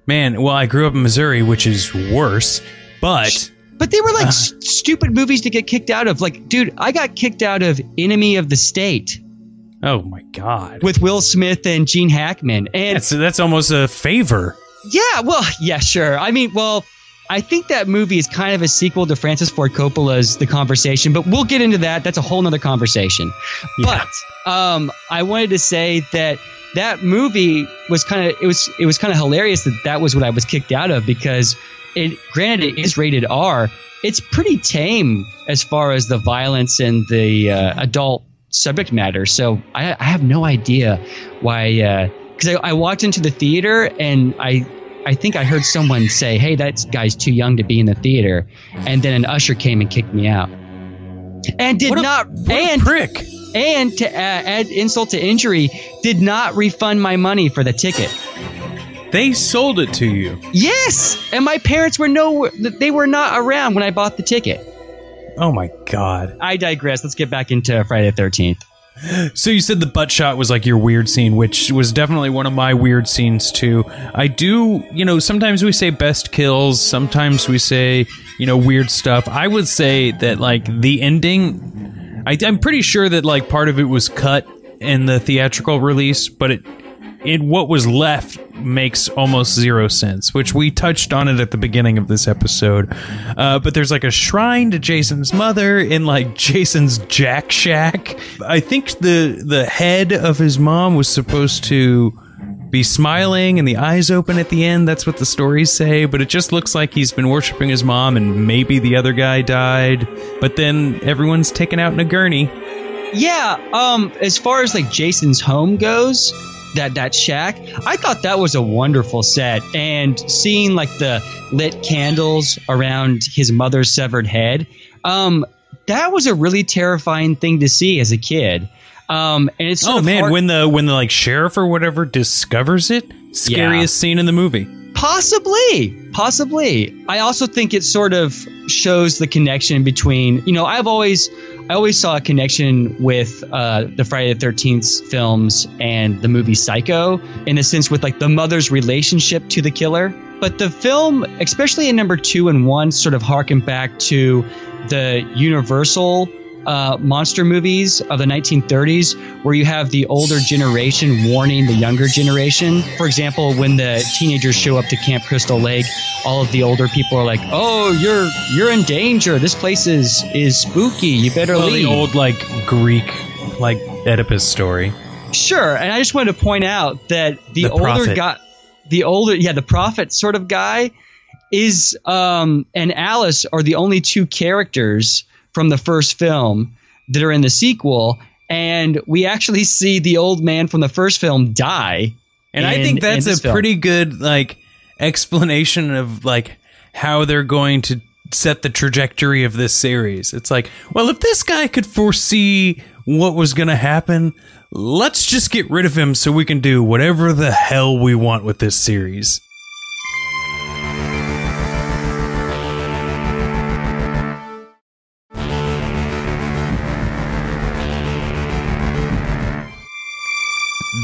man. 0.08 0.42
Well, 0.42 0.54
I 0.56 0.66
grew 0.66 0.88
up 0.88 0.94
in 0.94 1.02
Missouri, 1.04 1.42
which 1.42 1.66
is 1.68 1.94
worse, 1.94 2.62
but. 3.02 3.52
But 3.78 3.90
they 3.92 4.00
were 4.02 4.12
like 4.14 4.28
s- 4.28 4.54
stupid 4.60 5.16
movies 5.16 5.42
to 5.42 5.50
get 5.50 5.66
kicked 5.68 5.90
out 5.90 6.08
of. 6.08 6.22
Like, 6.22 6.48
dude, 6.48 6.74
I 6.78 6.92
got 6.92 7.16
kicked 7.16 7.42
out 7.42 7.64
of 7.64 7.82
Enemy 7.98 8.36
of 8.36 8.48
the 8.50 8.56
State 8.56 9.20
Oh 9.84 10.04
my 10.04 10.22
god. 10.34 10.84
with 10.84 11.02
Will 11.02 11.22
Smith 11.22 11.66
and 11.66 11.88
Gene 11.88 12.10
Hackman. 12.10 12.68
And 12.76 12.96
That's 12.98 13.10
that's 13.10 13.40
almost 13.40 13.72
a 13.72 13.88
favor. 13.88 14.56
Yeah, 14.92 15.22
well, 15.24 15.44
yeah, 15.62 15.80
sure. 15.80 16.20
I 16.20 16.30
mean, 16.32 16.52
well, 16.54 16.86
I 17.32 17.40
think 17.40 17.68
that 17.68 17.88
movie 17.88 18.18
is 18.18 18.28
kind 18.28 18.54
of 18.54 18.62
a 18.62 18.68
sequel 18.68 19.06
to 19.06 19.16
Francis 19.16 19.50
Ford 19.50 19.72
Coppola's 19.72 20.36
The 20.36 20.46
Conversation, 20.46 21.14
but 21.14 21.26
we'll 21.26 21.46
get 21.46 21.62
into 21.62 21.78
that. 21.78 22.04
That's 22.04 22.18
a 22.18 22.22
whole 22.22 22.42
nother 22.42 22.60
conversation. 22.60 23.32
Yeah. 23.78 24.04
But 24.46 24.52
um, 24.52 24.92
I 25.10 25.24
wanted 25.24 25.52
to 25.52 25.58
say 25.58 26.02
that 26.12 26.40
that 26.76 27.04
movie 27.04 27.66
was 27.90 28.04
kind 28.04 28.30
of 28.30 28.36
it 28.42 28.46
was 28.46 28.70
it 28.78 28.86
was 28.86 28.98
kind 28.98 29.14
of 29.14 29.18
hilarious 29.18 29.64
that 29.64 29.80
that 29.86 30.02
was 30.02 30.14
what 30.14 30.26
I 30.26 30.30
was 30.30 30.44
kicked 30.44 30.74
out 30.74 30.92
of 30.92 31.06
because 31.06 31.56
it 31.96 32.20
granted 32.34 32.78
it 32.78 32.80
is 32.80 32.98
rated 32.98 33.24
R. 33.24 33.70
It's 34.04 34.20
pretty 34.20 34.58
tame 34.58 35.26
as 35.48 35.64
far 35.64 35.94
as 35.94 36.10
the 36.10 36.18
violence 36.18 36.82
and 36.82 37.08
the 37.08 37.50
uh, 37.50 37.82
adult 37.82 38.26
subject 38.50 38.92
matter. 38.92 39.26
So 39.26 39.62
I, 39.74 39.96
I 39.98 40.04
have 40.04 40.22
no 40.22 40.44
idea 40.44 40.98
why. 41.40 42.10
Because 42.36 42.58
I, 42.58 42.72
I 42.72 42.74
walked 42.74 43.06
into 43.06 43.22
the 43.22 43.32
theater 43.32 43.90
and 43.98 44.36
I 44.38 44.66
I 45.06 45.14
think 45.16 45.36
I 45.36 45.44
heard 45.44 45.64
someone 45.64 46.08
say, 46.10 46.38
"Hey, 46.38 46.56
that 46.56 46.86
guy's 46.92 47.16
too 47.16 47.32
young 47.32 47.58
to 47.58 47.64
be 47.64 47.80
in 47.80 47.86
the 47.86 47.96
theater," 47.96 48.46
and 48.76 49.02
then 49.02 49.14
an 49.14 49.26
usher 49.26 49.56
came 49.56 49.82
and 49.82 49.90
kicked 49.90 50.14
me 50.14 50.28
out, 50.28 50.50
and 51.60 51.80
did 51.80 51.92
a- 51.92 52.02
not 52.02 52.28
and 52.50 52.82
prick. 52.82 53.24
and 53.56 53.98
to 53.98 54.16
add, 54.16 54.46
add 54.46 54.68
insult 54.68 55.10
to 55.12 55.20
injury, 55.24 55.70
did 56.04 56.22
not 56.22 56.56
refund 56.56 57.02
my 57.02 57.18
money 57.18 57.50
for 57.50 57.64
the 57.64 57.74
ticket. 57.74 58.14
They 59.12 59.34
sold 59.34 59.80
it 59.80 59.94
to 59.96 60.06
you. 60.06 60.40
Yes, 60.54 61.18
and 61.34 61.44
my 61.44 61.58
parents 61.58 62.00
were 62.00 62.08
no, 62.08 62.48
they 62.48 62.92
were 62.92 63.08
not 63.08 63.40
around 63.40 63.74
when 63.76 63.84
I 63.84 63.92
bought 63.92 64.16
the 64.18 64.24
ticket. 64.24 64.66
Oh 65.38 65.52
my 65.52 65.70
god. 65.86 66.38
I 66.40 66.58
digress. 66.58 67.04
Let's 67.04 67.16
get 67.16 67.30
back 67.30 67.52
into 67.52 67.84
Friday 67.86 68.10
the 68.10 68.16
Thirteenth. 68.16 68.64
So 69.34 69.50
you 69.50 69.62
said 69.62 69.80
the 69.80 69.88
butt 69.88 70.12
shot 70.12 70.38
was 70.38 70.50
like 70.50 70.66
your 70.66 70.78
weird 70.78 71.10
scene, 71.10 71.36
which 71.36 71.72
was 71.72 71.92
definitely 71.92 72.30
one 72.30 72.46
of 72.46 72.54
my 72.54 72.74
weird 72.74 73.08
scenes 73.08 73.52
too. 73.52 73.84
I 74.14 74.28
do, 74.28 74.84
you 74.92 75.06
know, 75.06 75.18
sometimes 75.18 75.64
we 75.64 75.72
say 75.72 75.90
best 75.90 76.32
kills, 76.32 76.82
sometimes 76.82 77.50
we 77.50 77.58
say, 77.58 78.06
you 78.38 78.46
know, 78.46 78.58
weird 78.58 78.92
stuff. 78.92 79.28
I 79.28 79.48
would 79.48 79.68
say 79.68 80.12
that 80.12 80.40
like 80.40 80.66
the 80.82 81.02
ending, 81.02 82.24
I, 82.28 82.38
I'm 82.46 82.60
pretty 82.60 82.82
sure 82.82 83.10
that 83.10 83.26
like 83.26 83.50
part 83.50 83.70
of 83.70 83.80
it 83.80 83.86
was 83.86 84.08
cut 84.08 84.46
in 84.80 85.06
the 85.06 85.20
theatrical 85.20 85.80
release, 85.80 86.30
but 86.30 86.52
it, 86.52 86.66
it 87.24 87.42
what 87.42 87.70
was 87.70 87.88
left 87.88 88.40
makes 88.56 89.10
almost 89.10 89.54
zero 89.54 89.88
sense, 89.88 90.34
which 90.34 90.54
we 90.54 90.72
touched 90.72 91.14
on 91.14 91.28
it 91.28 91.40
at 91.40 91.52
the 91.52 91.58
beginning 91.58 91.98
of 91.98 92.08
this 92.08 92.28
episode. 92.28 92.96
Uh, 93.38 93.60
but 93.60 93.74
there's 93.74 93.92
like 93.92 94.04
a 94.04 94.12
shrine 94.12 94.72
to 94.72 94.80
Jason's 94.80 95.34
mother 95.34 95.80
in 95.80 96.06
like 96.06 96.36
Jason's 96.36 97.00
Jack 97.00 97.52
Shack. 97.52 98.18
I 98.46 98.60
think 98.60 99.00
the 99.00 99.44
the 99.46 99.66
head 99.66 100.14
of 100.14 100.38
his 100.38 100.60
mom 100.60 100.96
was 100.96 101.08
supposed 101.08 101.64
to 101.66 102.18
be 102.70 102.84
smiling 102.84 103.60
and 103.60 103.68
the 103.68 103.78
eyes 103.78 104.10
open 104.10 104.40
at 104.40 104.50
the 104.50 104.64
end. 104.64 104.88
That's 104.88 105.06
what 105.06 105.18
the 105.18 105.26
stories 105.26 105.72
say, 105.72 106.06
but 106.06 106.22
it 106.22 106.30
just 106.30 106.52
looks 106.52 106.74
like 106.74 106.94
he's 106.94 107.12
been 107.12 107.28
worshiping 107.28 107.68
his 107.70 107.84
mom 107.84 108.16
and 108.16 108.48
maybe 108.48 108.80
the 108.80 108.96
other 108.96 109.12
guy 109.12 109.42
died. 109.42 110.08
But 110.40 110.56
then 110.56 111.00
everyone's 111.04 111.52
taken 111.52 111.80
out 111.80 111.92
in 111.94 112.00
a 112.00 112.06
gurney. 112.06 112.50
Yeah. 113.14 113.60
Um. 113.74 114.12
As 114.22 114.38
far 114.38 114.64
as 114.64 114.74
like 114.74 114.90
Jason's 114.90 115.42
home 115.42 115.76
goes, 115.76 116.34
that 116.76 116.94
that 116.96 117.14
shack, 117.16 117.58
I 117.86 117.98
thought 117.98 118.22
that 118.24 118.40
was 118.40 118.56
a 118.56 118.62
wonderful 118.62 119.24
set, 119.24 119.62
and 119.76 120.20
seeing 120.32 120.76
like 120.76 120.90
the 121.00 121.22
lit 121.52 121.82
candles 121.84 122.58
around 122.70 123.22
his 123.34 123.52
mother's 123.52 123.92
severed 123.92 124.26
head, 124.28 124.68
um, 125.04 125.46
that 125.88 126.12
was 126.12 126.28
a 126.28 126.34
really 126.34 126.64
terrifying 126.64 127.36
thing 127.36 127.60
to 127.60 127.68
see 127.70 128.00
as 128.00 128.12
a 128.12 128.18
kid. 128.18 128.70
Um, 129.10 129.50
and 129.60 129.68
it's 129.70 129.86
Oh 129.86 130.02
man, 130.02 130.20
hard- 130.22 130.32
when 130.32 130.48
the 130.48 130.68
when 130.70 130.86
the 130.86 130.94
like 130.94 131.12
sheriff 131.12 131.58
or 131.58 131.68
whatever 131.68 132.06
discovers 132.06 132.90
it, 132.92 133.12
scariest 133.34 133.98
scene 133.98 134.20
in 134.20 134.26
the 134.26 134.32
movie. 134.32 134.68
Possibly, 134.94 135.98
possibly. 136.14 137.04
I 137.10 137.20
also 137.20 137.46
think 137.48 137.74
it's 137.74 137.92
sort 137.92 138.14
of 138.14 138.48
shows 138.72 139.18
the 139.18 139.28
connection 139.28 139.84
between, 139.84 140.44
you 140.46 140.54
know, 140.54 140.66
I've 140.66 140.88
always, 140.88 141.30
I 141.70 141.74
always 141.74 142.00
saw 142.00 142.18
a 142.18 142.22
connection 142.22 142.96
with 143.02 143.44
uh, 143.52 143.86
the 143.96 144.06
Friday 144.06 144.34
the 144.34 144.40
Thirteenth 144.40 145.08
films 145.10 145.68
and 145.80 146.22
the 146.22 146.28
movie 146.28 146.56
Psycho, 146.56 147.20
in 147.46 147.58
a 147.58 147.64
sense 147.64 147.92
with 147.92 148.04
like 148.04 148.20
the 148.20 148.30
mother's 148.30 148.72
relationship 148.72 149.48
to 149.50 149.62
the 149.62 149.72
killer. 149.72 150.14
But 150.40 150.58
the 150.58 150.72
film, 150.72 151.24
especially 151.40 151.88
in 151.88 151.96
number 151.96 152.18
two 152.18 152.50
and 152.50 152.66
one, 152.66 152.92
sort 152.92 153.14
of 153.14 153.22
harken 153.22 153.60
back 153.60 154.00
to 154.00 154.44
the 154.90 155.30
Universal 155.36 156.28
uh, 156.66 156.98
monster 157.00 157.44
movies 157.44 158.02
of 158.02 158.20
the 158.20 158.26
1930s, 158.26 159.16
where 159.44 159.56
you 159.56 159.66
have 159.66 159.90
the 159.90 160.06
older 160.08 160.40
generation 160.40 161.26
warning 161.30 161.66
the 161.66 161.74
younger 161.74 162.08
generation. 162.08 162.82
For 162.98 163.06
example, 163.08 163.54
when 163.56 163.76
the 163.78 164.04
teenagers 164.20 164.56
show 164.56 164.78
up 164.78 164.86
to 164.86 164.96
Camp 164.98 165.24
Crystal 165.26 165.60
Lake, 165.60 165.86
all 166.26 166.42
of 166.42 166.52
the 166.52 166.64
older 166.64 166.88
people 166.90 167.18
are 167.18 167.26
like, 167.26 167.40
"Oh, 167.52 167.92
you're 167.92 168.30
you're 168.54 168.72
in 168.72 168.84
danger. 168.84 169.40
This 169.40 169.56
place 169.56 169.88
is 169.88 170.24
is 170.36 170.58
spooky. 170.60 171.08
You 171.08 171.32
better 171.32 171.54
Well, 171.54 171.68
leave." 171.70 171.88
the 171.88 171.94
old 171.94 172.14
like 172.16 172.40
Greek 172.68 173.12
like 173.60 173.78
Oedipus 174.06 174.48
story. 174.48 174.92
Sure, 175.32 175.76
and 175.78 175.92
I 175.92 175.98
just 176.00 176.14
wanted 176.14 176.36
to 176.36 176.44
point 176.44 176.64
out 176.64 177.08
that 177.10 177.38
the, 177.54 177.64
The 177.64 177.72
older 177.72 177.84
prophet. 177.86 178.16
guy, 178.18 178.38
the 178.90 179.04
older, 179.06 179.36
yeah, 179.36 179.54
the 179.54 179.62
prophet 179.62 180.12
sort 180.12 180.36
of 180.36 180.48
guy, 180.48 180.92
is 181.52 181.98
um 182.06 182.66
and 182.76 182.94
Alice 182.94 183.46
are 183.54 183.64
the 183.64 183.76
only 183.76 184.02
two 184.02 184.26
characters 184.26 185.24
from 185.54 185.70
the 185.70 185.78
first 185.78 186.18
film 186.18 186.76
that 187.10 187.24
are 187.24 187.32
in 187.32 187.42
the 187.42 187.50
sequel, 187.50 188.20
and 188.50 189.00
we 189.06 189.26
actually 189.26 189.64
see 189.64 190.00
the 190.00 190.18
old 190.18 190.44
man 190.44 190.68
from 190.68 190.82
the 190.82 190.90
first 190.90 191.20
film 191.20 191.54
die. 191.54 192.14
And 192.54 192.66
I 192.66 192.76
think 192.76 193.02
that's 193.02 193.28
a 193.28 193.38
film. 193.38 193.54
pretty 193.54 193.76
good 193.76 194.20
like 194.20 194.58
explanation 195.00 195.96
of 195.96 196.26
like 196.26 196.58
how 196.94 197.26
they're 197.26 197.44
going 197.44 197.82
to 197.84 198.02
set 198.34 198.62
the 198.62 198.70
trajectory 198.70 199.44
of 199.44 199.54
this 199.54 199.74
series. 199.74 200.34
It's 200.34 200.52
like, 200.52 200.70
well, 200.94 201.10
if 201.10 201.20
this 201.20 201.44
guy 201.44 201.68
could 201.68 201.86
foresee 201.86 202.84
what 203.06 203.36
was 203.36 203.54
going 203.54 203.68
to 203.68 203.76
happen, 203.76 204.34
let's 204.72 205.26
just 205.26 205.52
get 205.52 205.70
rid 205.70 205.86
of 205.86 205.98
him 205.98 206.16
so 206.16 206.32
we 206.32 206.46
can 206.46 206.60
do 206.60 206.84
whatever 206.84 207.34
the 207.34 207.52
hell 207.52 207.98
we 207.98 208.16
want 208.16 208.44
with 208.44 208.60
this 208.60 208.76
series. 208.76 209.42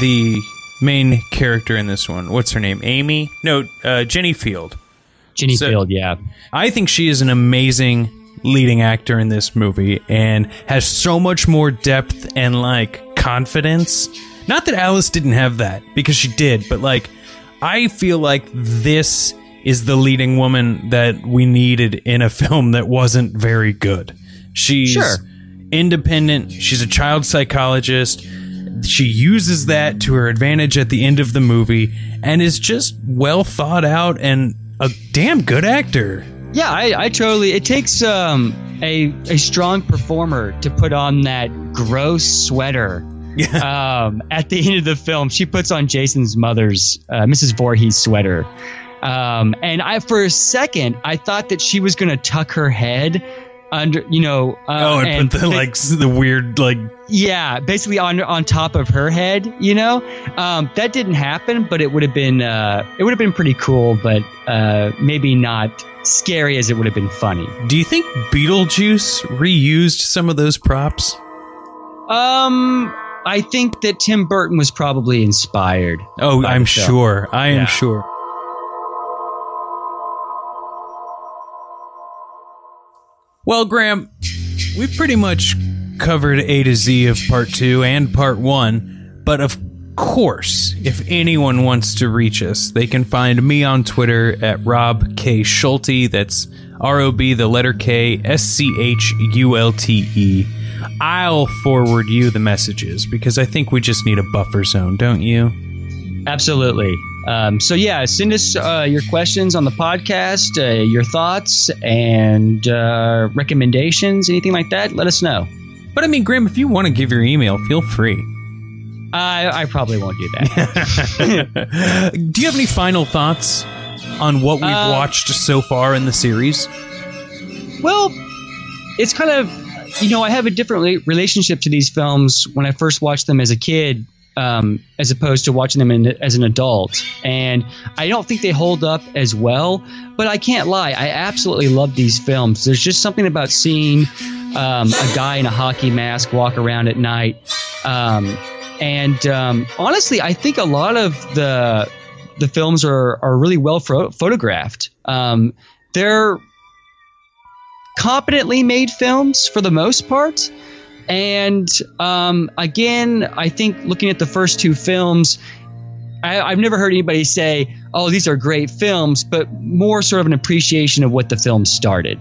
The 0.00 0.40
main 0.80 1.20
character 1.30 1.76
in 1.76 1.86
this 1.86 2.08
one, 2.08 2.30
what's 2.30 2.52
her 2.52 2.60
name? 2.60 2.80
Amy? 2.84 3.30
No, 3.42 3.64
uh, 3.84 4.04
Ginny 4.04 4.32
Field. 4.32 4.76
Ginny 5.34 5.56
So- 5.56 5.68
Field, 5.68 5.90
yeah. 5.90 6.16
I 6.52 6.70
think 6.70 6.88
she 6.88 7.08
is 7.08 7.20
an 7.22 7.30
amazing 7.30 8.10
leading 8.44 8.82
actor 8.82 9.18
in 9.18 9.28
this 9.28 9.56
movie 9.56 10.00
and 10.08 10.46
has 10.66 10.86
so 10.86 11.18
much 11.18 11.48
more 11.48 11.70
depth 11.72 12.32
and 12.36 12.60
like 12.62 13.16
confidence. 13.16 14.08
Not 14.46 14.64
that 14.66 14.74
Alice 14.74 15.10
didn't 15.10 15.32
have 15.32 15.56
that 15.58 15.82
because 15.94 16.14
she 16.16 16.28
did, 16.28 16.64
but 16.68 16.80
like 16.80 17.10
I 17.60 17.88
feel 17.88 18.18
like 18.20 18.44
this 18.54 19.34
is 19.64 19.84
the 19.86 19.96
leading 19.96 20.36
woman 20.38 20.90
that 20.90 21.26
we 21.26 21.44
needed 21.46 21.96
in 22.04 22.22
a 22.22 22.30
film 22.42 22.70
that 22.72 22.86
wasn't 22.88 23.36
very 23.36 23.72
good. 23.72 24.16
She's 24.52 24.90
Sure. 24.92 25.16
independent, 25.72 26.52
she's 26.52 26.80
a 26.82 26.86
child 26.86 27.26
psychologist. 27.26 28.24
She 28.82 29.04
uses 29.04 29.66
that 29.66 30.00
to 30.02 30.14
her 30.14 30.28
advantage 30.28 30.78
at 30.78 30.88
the 30.88 31.04
end 31.04 31.20
of 31.20 31.32
the 31.32 31.40
movie 31.40 31.92
and 32.22 32.40
is 32.42 32.58
just 32.58 32.96
well 33.06 33.44
thought 33.44 33.84
out 33.84 34.20
and 34.20 34.54
a 34.80 34.90
damn 35.12 35.42
good 35.42 35.64
actor. 35.64 36.24
Yeah, 36.52 36.70
I, 36.70 37.04
I 37.04 37.08
totally. 37.08 37.52
It 37.52 37.64
takes 37.64 38.02
um, 38.02 38.54
a 38.82 39.12
a 39.30 39.36
strong 39.36 39.82
performer 39.82 40.58
to 40.60 40.70
put 40.70 40.92
on 40.92 41.22
that 41.22 41.48
gross 41.72 42.24
sweater. 42.24 43.04
Yeah. 43.36 44.06
Um, 44.06 44.20
at 44.32 44.48
the 44.48 44.66
end 44.66 44.78
of 44.78 44.84
the 44.84 44.96
film, 44.96 45.28
she 45.28 45.46
puts 45.46 45.70
on 45.70 45.86
Jason's 45.86 46.36
mother's 46.36 46.98
uh, 47.08 47.20
Mrs. 47.20 47.56
Voorhees 47.56 47.96
sweater, 47.96 48.44
um, 49.00 49.54
and 49.62 49.80
I 49.80 50.00
for 50.00 50.24
a 50.24 50.30
second 50.30 50.96
I 51.04 51.14
thought 51.16 51.48
that 51.50 51.60
she 51.60 51.78
was 51.78 51.94
going 51.94 52.08
to 52.08 52.16
tuck 52.16 52.50
her 52.52 52.68
head 52.68 53.22
under, 53.72 54.04
you 54.10 54.20
know. 54.20 54.52
Uh, 54.68 54.80
oh, 54.84 55.00
and, 55.00 55.30
put 55.30 55.40
the 55.40 55.48
like 55.48 55.74
the 55.74 56.08
weird 56.08 56.58
like 56.58 56.78
yeah, 57.08 57.60
basically 57.60 57.98
on 57.98 58.20
on 58.20 58.44
top 58.44 58.74
of 58.74 58.88
her 58.88 59.10
head, 59.10 59.52
you 59.60 59.74
know. 59.74 60.02
Um, 60.36 60.70
that 60.74 60.92
didn't 60.92 61.14
happen, 61.14 61.64
but 61.64 61.80
it 61.80 61.92
would 61.92 62.02
have 62.02 62.14
been 62.14 62.42
uh, 62.42 62.84
it 62.98 63.04
would 63.04 63.10
have 63.10 63.18
been 63.18 63.32
pretty 63.32 63.54
cool, 63.54 63.98
but 64.02 64.22
uh, 64.46 64.92
maybe 65.00 65.34
not 65.34 65.84
scary 66.04 66.56
as 66.56 66.70
it 66.70 66.76
would 66.76 66.86
have 66.86 66.94
been 66.94 67.10
funny. 67.10 67.46
Do 67.66 67.76
you 67.76 67.84
think 67.84 68.06
Beetlejuice 68.30 69.22
reused 69.38 70.00
some 70.00 70.28
of 70.28 70.36
those 70.36 70.56
props? 70.56 71.14
Um, 72.08 72.94
I 73.26 73.42
think 73.42 73.82
that 73.82 74.00
Tim 74.00 74.24
Burton 74.26 74.56
was 74.56 74.70
probably 74.70 75.22
inspired. 75.22 76.00
Oh, 76.20 76.44
I'm 76.46 76.64
sure. 76.64 77.28
I 77.32 77.48
am 77.48 77.56
Yeah. 77.56 77.64
sure. 77.66 78.04
Well, 83.48 83.64
Graham, 83.64 84.10
we've 84.76 84.94
pretty 84.94 85.16
much 85.16 85.56
covered 85.96 86.38
A 86.38 86.62
to 86.64 86.76
Z 86.76 87.06
of 87.06 87.18
part 87.30 87.48
two 87.48 87.82
and 87.82 88.12
part 88.12 88.36
one, 88.36 89.22
but 89.24 89.40
of 89.40 89.56
course, 89.96 90.74
if 90.84 91.00
anyone 91.08 91.64
wants 91.64 91.94
to 91.94 92.10
reach 92.10 92.42
us, 92.42 92.70
they 92.72 92.86
can 92.86 93.04
find 93.04 93.42
me 93.42 93.64
on 93.64 93.84
Twitter 93.84 94.36
at 94.44 94.62
Rob 94.66 95.16
K. 95.16 95.42
Schulte. 95.44 96.10
That's 96.12 96.46
R 96.78 97.00
O 97.00 97.10
B, 97.10 97.32
the 97.32 97.48
letter 97.48 97.72
K, 97.72 98.20
S 98.22 98.42
C 98.42 98.70
H 98.78 99.14
U 99.32 99.56
L 99.56 99.72
T 99.72 100.06
E. 100.14 100.46
I'll 101.00 101.46
forward 101.64 102.08
you 102.08 102.28
the 102.28 102.40
messages 102.40 103.06
because 103.06 103.38
I 103.38 103.46
think 103.46 103.72
we 103.72 103.80
just 103.80 104.04
need 104.04 104.18
a 104.18 104.24
buffer 104.30 104.62
zone, 104.62 104.98
don't 104.98 105.22
you? 105.22 105.67
Absolutely. 106.26 106.94
Um, 107.26 107.60
so 107.60 107.74
yeah, 107.74 108.04
send 108.06 108.32
us 108.32 108.56
uh, 108.56 108.86
your 108.88 109.02
questions 109.10 109.54
on 109.54 109.64
the 109.64 109.70
podcast, 109.70 110.58
uh, 110.58 110.82
your 110.82 111.04
thoughts 111.04 111.70
and 111.82 112.66
uh, 112.68 113.28
recommendations, 113.34 114.28
anything 114.30 114.52
like 114.52 114.70
that. 114.70 114.92
Let 114.92 115.06
us 115.06 115.22
know. 115.22 115.46
But 115.94 116.04
I 116.04 116.06
mean, 116.06 116.24
Graham, 116.24 116.46
if 116.46 116.56
you 116.56 116.68
want 116.68 116.86
to 116.86 116.92
give 116.92 117.10
your 117.10 117.22
email, 117.22 117.58
feel 117.66 117.82
free. 117.82 118.16
I, 119.12 119.48
I 119.62 119.64
probably 119.64 119.96
won't 119.98 120.18
do 120.18 120.28
that. 120.38 122.10
Do 122.32 122.40
you 122.40 122.46
have 122.46 122.54
any 122.54 122.66
final 122.66 123.04
thoughts 123.04 123.64
on 124.20 124.40
what 124.42 124.56
we've 124.60 124.64
Uh, 124.70 124.90
watched 124.92 125.28
so 125.28 125.60
far 125.62 125.94
in 125.94 126.04
the 126.04 126.12
series? 126.12 126.68
well, 127.82 128.10
it's 128.98 129.12
kind 129.14 129.30
of, 129.30 130.02
you 130.02 130.10
know, 130.10 130.22
I 130.22 130.30
have 130.30 130.46
a 130.46 130.50
different 130.50 131.06
relationship 131.06 131.60
to 131.62 131.70
these 131.70 131.88
films 131.88 132.46
when 132.54 132.66
I 132.66 132.72
first 132.72 133.00
watched 133.00 133.26
them 133.26 133.40
as 133.40 133.50
a 133.50 133.56
kid. 133.56 134.04
Um, 134.38 134.84
as 135.00 135.10
opposed 135.10 135.46
to 135.46 135.52
watching 135.52 135.80
them 135.80 135.90
in, 135.90 136.06
as 136.06 136.36
an 136.36 136.44
adult. 136.44 137.02
And 137.24 137.64
I 137.96 138.06
don't 138.06 138.24
think 138.24 138.40
they 138.40 138.52
hold 138.52 138.84
up 138.84 139.02
as 139.16 139.34
well, 139.34 139.82
but 140.16 140.28
I 140.28 140.38
can't 140.38 140.68
lie. 140.68 140.90
I 140.90 141.08
absolutely 141.08 141.68
love 141.68 141.96
these 141.96 142.20
films. 142.20 142.64
There's 142.64 142.80
just 142.80 143.02
something 143.02 143.26
about 143.26 143.50
seeing 143.50 144.06
um, 144.56 144.92
a 144.92 145.12
guy 145.14 145.36
in 145.38 145.46
a 145.46 145.50
hockey 145.50 145.90
mask 145.90 146.32
walk 146.32 146.56
around 146.56 146.86
at 146.86 146.96
night. 146.96 147.36
Um, 147.84 148.38
and 148.80 149.26
um, 149.26 149.66
honestly, 149.76 150.20
I 150.20 150.34
think 150.34 150.56
a 150.56 150.64
lot 150.64 150.96
of 150.96 151.14
the 151.34 151.90
the 152.38 152.46
films 152.46 152.84
are 152.84 153.18
are 153.20 153.36
really 153.36 153.56
well 153.56 153.80
pho- 153.80 154.10
photographed. 154.10 154.90
Um, 155.04 155.52
they're 155.94 156.38
competently 157.98 158.62
made 158.62 158.90
films 158.90 159.48
for 159.48 159.60
the 159.60 159.72
most 159.72 160.08
part. 160.08 160.48
And 161.08 161.68
um, 161.98 162.50
again, 162.58 163.24
I 163.36 163.48
think 163.48 163.76
looking 163.84 164.10
at 164.10 164.18
the 164.18 164.26
first 164.26 164.60
two 164.60 164.74
films, 164.74 165.38
I, 166.22 166.40
I've 166.40 166.58
never 166.58 166.76
heard 166.76 166.92
anybody 166.92 167.24
say, 167.24 167.74
"Oh, 167.94 168.10
these 168.10 168.28
are 168.28 168.36
great 168.36 168.70
films," 168.70 169.24
but 169.24 169.50
more 169.60 170.02
sort 170.02 170.20
of 170.20 170.26
an 170.26 170.32
appreciation 170.32 171.04
of 171.04 171.10
what 171.12 171.28
the 171.28 171.36
film 171.36 171.64
started. 171.64 172.18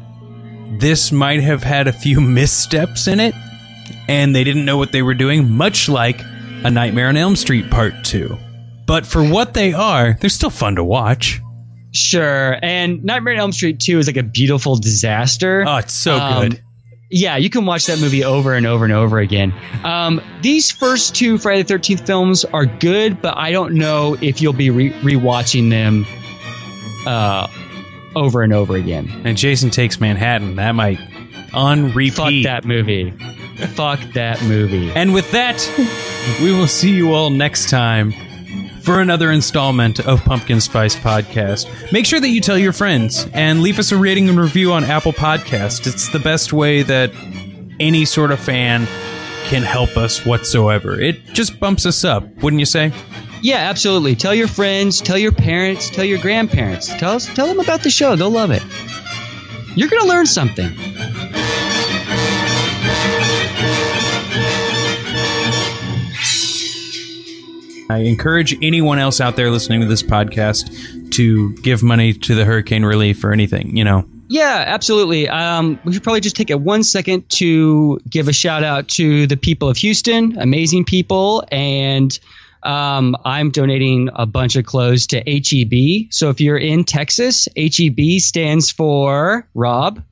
This 0.80 1.12
might 1.12 1.42
have 1.42 1.64
had 1.64 1.88
a 1.88 1.94
few 1.94 2.22
missteps 2.38 3.08
in 3.08 3.20
it, 3.20 3.36
and 4.08 4.36
they 4.36 4.44
didn't 4.44 4.66
know 4.66 4.78
what 4.78 4.92
they 4.92 5.02
were 5.02 5.14
doing, 5.16 5.50
much 5.52 5.90
like 5.90 6.22
A 6.64 6.70
Nightmare 6.72 7.08
on 7.10 7.18
Elm 7.18 7.36
Street 7.36 7.70
Part 7.70 7.94
2. 8.04 8.38
But 8.86 9.06
for 9.06 9.22
what 9.28 9.54
they 9.54 9.74
are, 9.74 10.14
they're 10.22 10.30
still 10.30 10.50
fun 10.50 10.76
to 10.76 10.84
watch. 10.84 11.42
Sure, 11.94 12.58
and 12.62 13.04
Nightmare 13.04 13.34
on 13.34 13.40
Elm 13.40 13.52
Street 13.52 13.80
Two 13.80 13.98
is 13.98 14.08
like 14.08 14.18
a 14.18 14.24
beautiful 14.24 14.76
disaster. 14.78 15.66
Oh, 15.68 15.78
it's 15.78 15.94
so 15.94 16.16
Um, 16.18 16.50
good. 16.50 16.62
Yeah, 17.10 17.38
you 17.38 17.50
can 17.50 17.66
watch 17.66 17.86
that 17.86 18.00
movie 18.00 18.24
over 18.24 18.54
and 18.54 18.68
over 18.68 18.84
and 18.84 18.94
over 18.94 19.20
again. 19.20 19.54
Um, 19.84 20.22
these 20.42 20.72
first 20.72 21.16
two 21.16 21.38
Friday 21.38 21.62
the 21.62 21.68
Thirteenth 21.68 22.06
films 22.06 22.44
are 22.46 22.66
good, 22.66 23.22
but 23.22 23.38
I 23.38 23.52
don't 23.52 23.76
know 23.76 24.18
if 24.22 24.42
you'll 24.42 24.52
be 24.52 24.70
re- 24.70 24.92
rewatching 24.92 25.70
them 25.70 26.06
uh, 27.06 27.48
over 28.16 28.42
and 28.42 28.52
over 28.52 28.76
again. 28.76 29.10
And 29.24 29.38
Jason 29.38 29.70
Takes 29.70 30.02
Manhattan, 30.02 30.58
that 30.58 30.74
might 30.74 31.00
on 31.54 31.94
repeat. 31.94 32.14
Fuck 32.16 32.34
that 32.44 32.66
movie. 32.66 33.12
Fuck 33.12 34.00
that 34.14 34.42
movie. 34.44 34.92
And 34.92 35.14
with 35.14 35.32
that, 35.32 35.66
we 36.42 36.52
will 36.52 36.68
see 36.68 36.94
you 36.94 37.14
all 37.14 37.30
next 37.30 37.70
time 37.70 38.14
for 38.88 39.02
another 39.02 39.34
installment 39.34 40.00
of 40.00 40.24
Pumpkin 40.24 40.62
Spice 40.62 40.96
Podcast. 40.96 41.92
Make 41.92 42.06
sure 42.06 42.22
that 42.22 42.30
you 42.30 42.40
tell 42.40 42.58
your 42.58 42.72
friends 42.72 43.28
and 43.34 43.62
leave 43.62 43.80
us 43.80 43.92
a 43.92 43.98
rating 43.98 44.30
and 44.30 44.40
review 44.40 44.72
on 44.72 44.86
Apple 44.86 45.12
Podcast. 45.12 45.86
It's 45.88 46.08
the 46.14 46.20
best 46.20 46.54
way 46.54 46.84
that 46.84 47.12
any 47.82 48.06
sort 48.06 48.32
of 48.32 48.40
fan 48.40 48.86
can 49.48 49.64
help 49.64 49.98
us 49.98 50.26
whatsoever. 50.26 50.98
It 51.02 51.26
just 51.34 51.60
bumps 51.60 51.86
us 51.86 52.06
up, 52.06 52.24
wouldn't 52.42 52.62
you 52.62 52.66
say? 52.66 52.94
Yeah, 53.42 53.58
absolutely. 53.58 54.16
Tell 54.16 54.34
your 54.34 54.48
friends, 54.48 55.02
tell 55.02 55.18
your 55.18 55.34
parents, 55.34 55.90
tell 55.90 56.06
your 56.06 56.20
grandparents. 56.20 56.88
Tell 56.88 57.12
us, 57.12 57.26
tell 57.26 57.48
them 57.48 57.60
about 57.60 57.84
the 57.84 57.90
show. 57.90 58.16
They'll 58.16 58.30
love 58.30 58.52
it. 58.52 58.64
You're 59.76 59.90
gonna 59.90 60.08
learn 60.08 60.28
something. 60.28 60.72
I 67.90 68.00
encourage 68.00 68.56
anyone 68.64 69.00
else 69.00 69.22
out 69.22 69.36
there 69.36 69.50
listening 69.50 69.82
to 69.82 69.88
this 69.88 70.04
podcast 70.04 71.12
to 71.14 71.54
give 71.58 71.84
money 71.84 72.14
to 72.14 72.36
the 72.36 72.44
hurricane 72.46 72.84
relief 72.84 73.24
or 73.24 73.32
anything, 73.32 73.76
you 73.78 73.84
know. 73.84 74.06
Yeah, 74.30 74.66
absolutely. 74.68 75.30
Um, 75.30 75.80
we 75.86 75.94
should 75.94 76.04
probably 76.04 76.20
just 76.20 76.36
take 76.36 76.50
a 76.50 76.58
one 76.58 76.84
second 76.84 77.30
to 77.30 77.98
give 78.10 78.28
a 78.28 78.34
shout 78.34 78.62
out 78.64 78.90
to 78.90 79.26
the 79.26 79.38
people 79.38 79.70
of 79.70 79.78
Houston, 79.78 80.38
amazing 80.38 80.84
people, 80.84 81.46
and 81.50 82.20
um, 82.64 83.16
I'm 83.24 83.52
donating 83.52 84.10
a 84.16 84.26
bunch 84.26 84.58
of 84.58 84.66
clothes 84.66 85.08
to 85.08 85.20
HEB. 85.26 86.12
So 86.12 86.30
if 86.30 86.42
you're 86.42 86.58
in 86.58 86.84
Texas, 86.84 87.48
HEB 87.56 88.20
stands 88.20 88.70
for 88.70 89.48
Rob. 89.54 90.04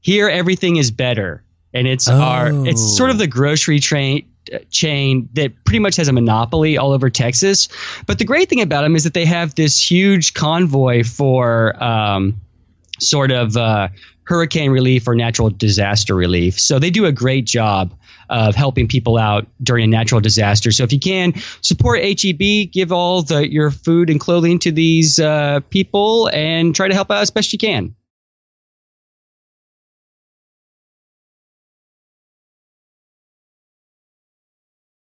Here, 0.00 0.30
everything 0.30 0.76
is 0.76 0.90
better, 0.90 1.42
and 1.74 1.86
it's 1.86 2.08
our 2.08 2.48
Oh. 2.50 2.64
it's 2.64 2.80
sort 2.96 3.10
of 3.10 3.18
the 3.18 3.26
grocery 3.26 3.80
train 3.80 4.24
chain 4.70 5.28
that 5.34 5.52
pretty 5.64 5.78
much 5.78 5.96
has 5.96 6.08
a 6.08 6.12
monopoly 6.12 6.76
all 6.76 6.92
over 6.92 7.10
Texas. 7.10 7.68
But 8.06 8.18
the 8.18 8.24
great 8.24 8.48
thing 8.48 8.60
about 8.60 8.82
them 8.82 8.96
is 8.96 9.04
that 9.04 9.14
they 9.14 9.24
have 9.24 9.54
this 9.54 9.90
huge 9.90 10.34
convoy 10.34 11.04
for 11.04 11.82
um, 11.82 12.40
sort 13.00 13.30
of 13.30 13.56
uh, 13.56 13.88
hurricane 14.24 14.70
relief 14.70 15.08
or 15.08 15.14
natural 15.14 15.50
disaster 15.50 16.14
relief. 16.14 16.60
So 16.60 16.78
they 16.78 16.90
do 16.90 17.06
a 17.06 17.12
great 17.12 17.46
job 17.46 17.94
of 18.28 18.54
helping 18.54 18.86
people 18.86 19.16
out 19.16 19.46
during 19.62 19.84
a 19.84 19.86
natural 19.86 20.20
disaster. 20.20 20.70
So 20.70 20.84
if 20.84 20.92
you 20.92 21.00
can 21.00 21.32
support 21.62 22.02
HEB, 22.02 22.70
give 22.70 22.92
all 22.92 23.22
the 23.22 23.50
your 23.50 23.70
food 23.70 24.10
and 24.10 24.20
clothing 24.20 24.58
to 24.60 24.70
these 24.70 25.18
uh, 25.18 25.60
people, 25.70 26.28
and 26.34 26.74
try 26.74 26.88
to 26.88 26.94
help 26.94 27.10
out 27.10 27.22
as 27.22 27.30
best 27.30 27.52
you 27.52 27.58
can. 27.58 27.94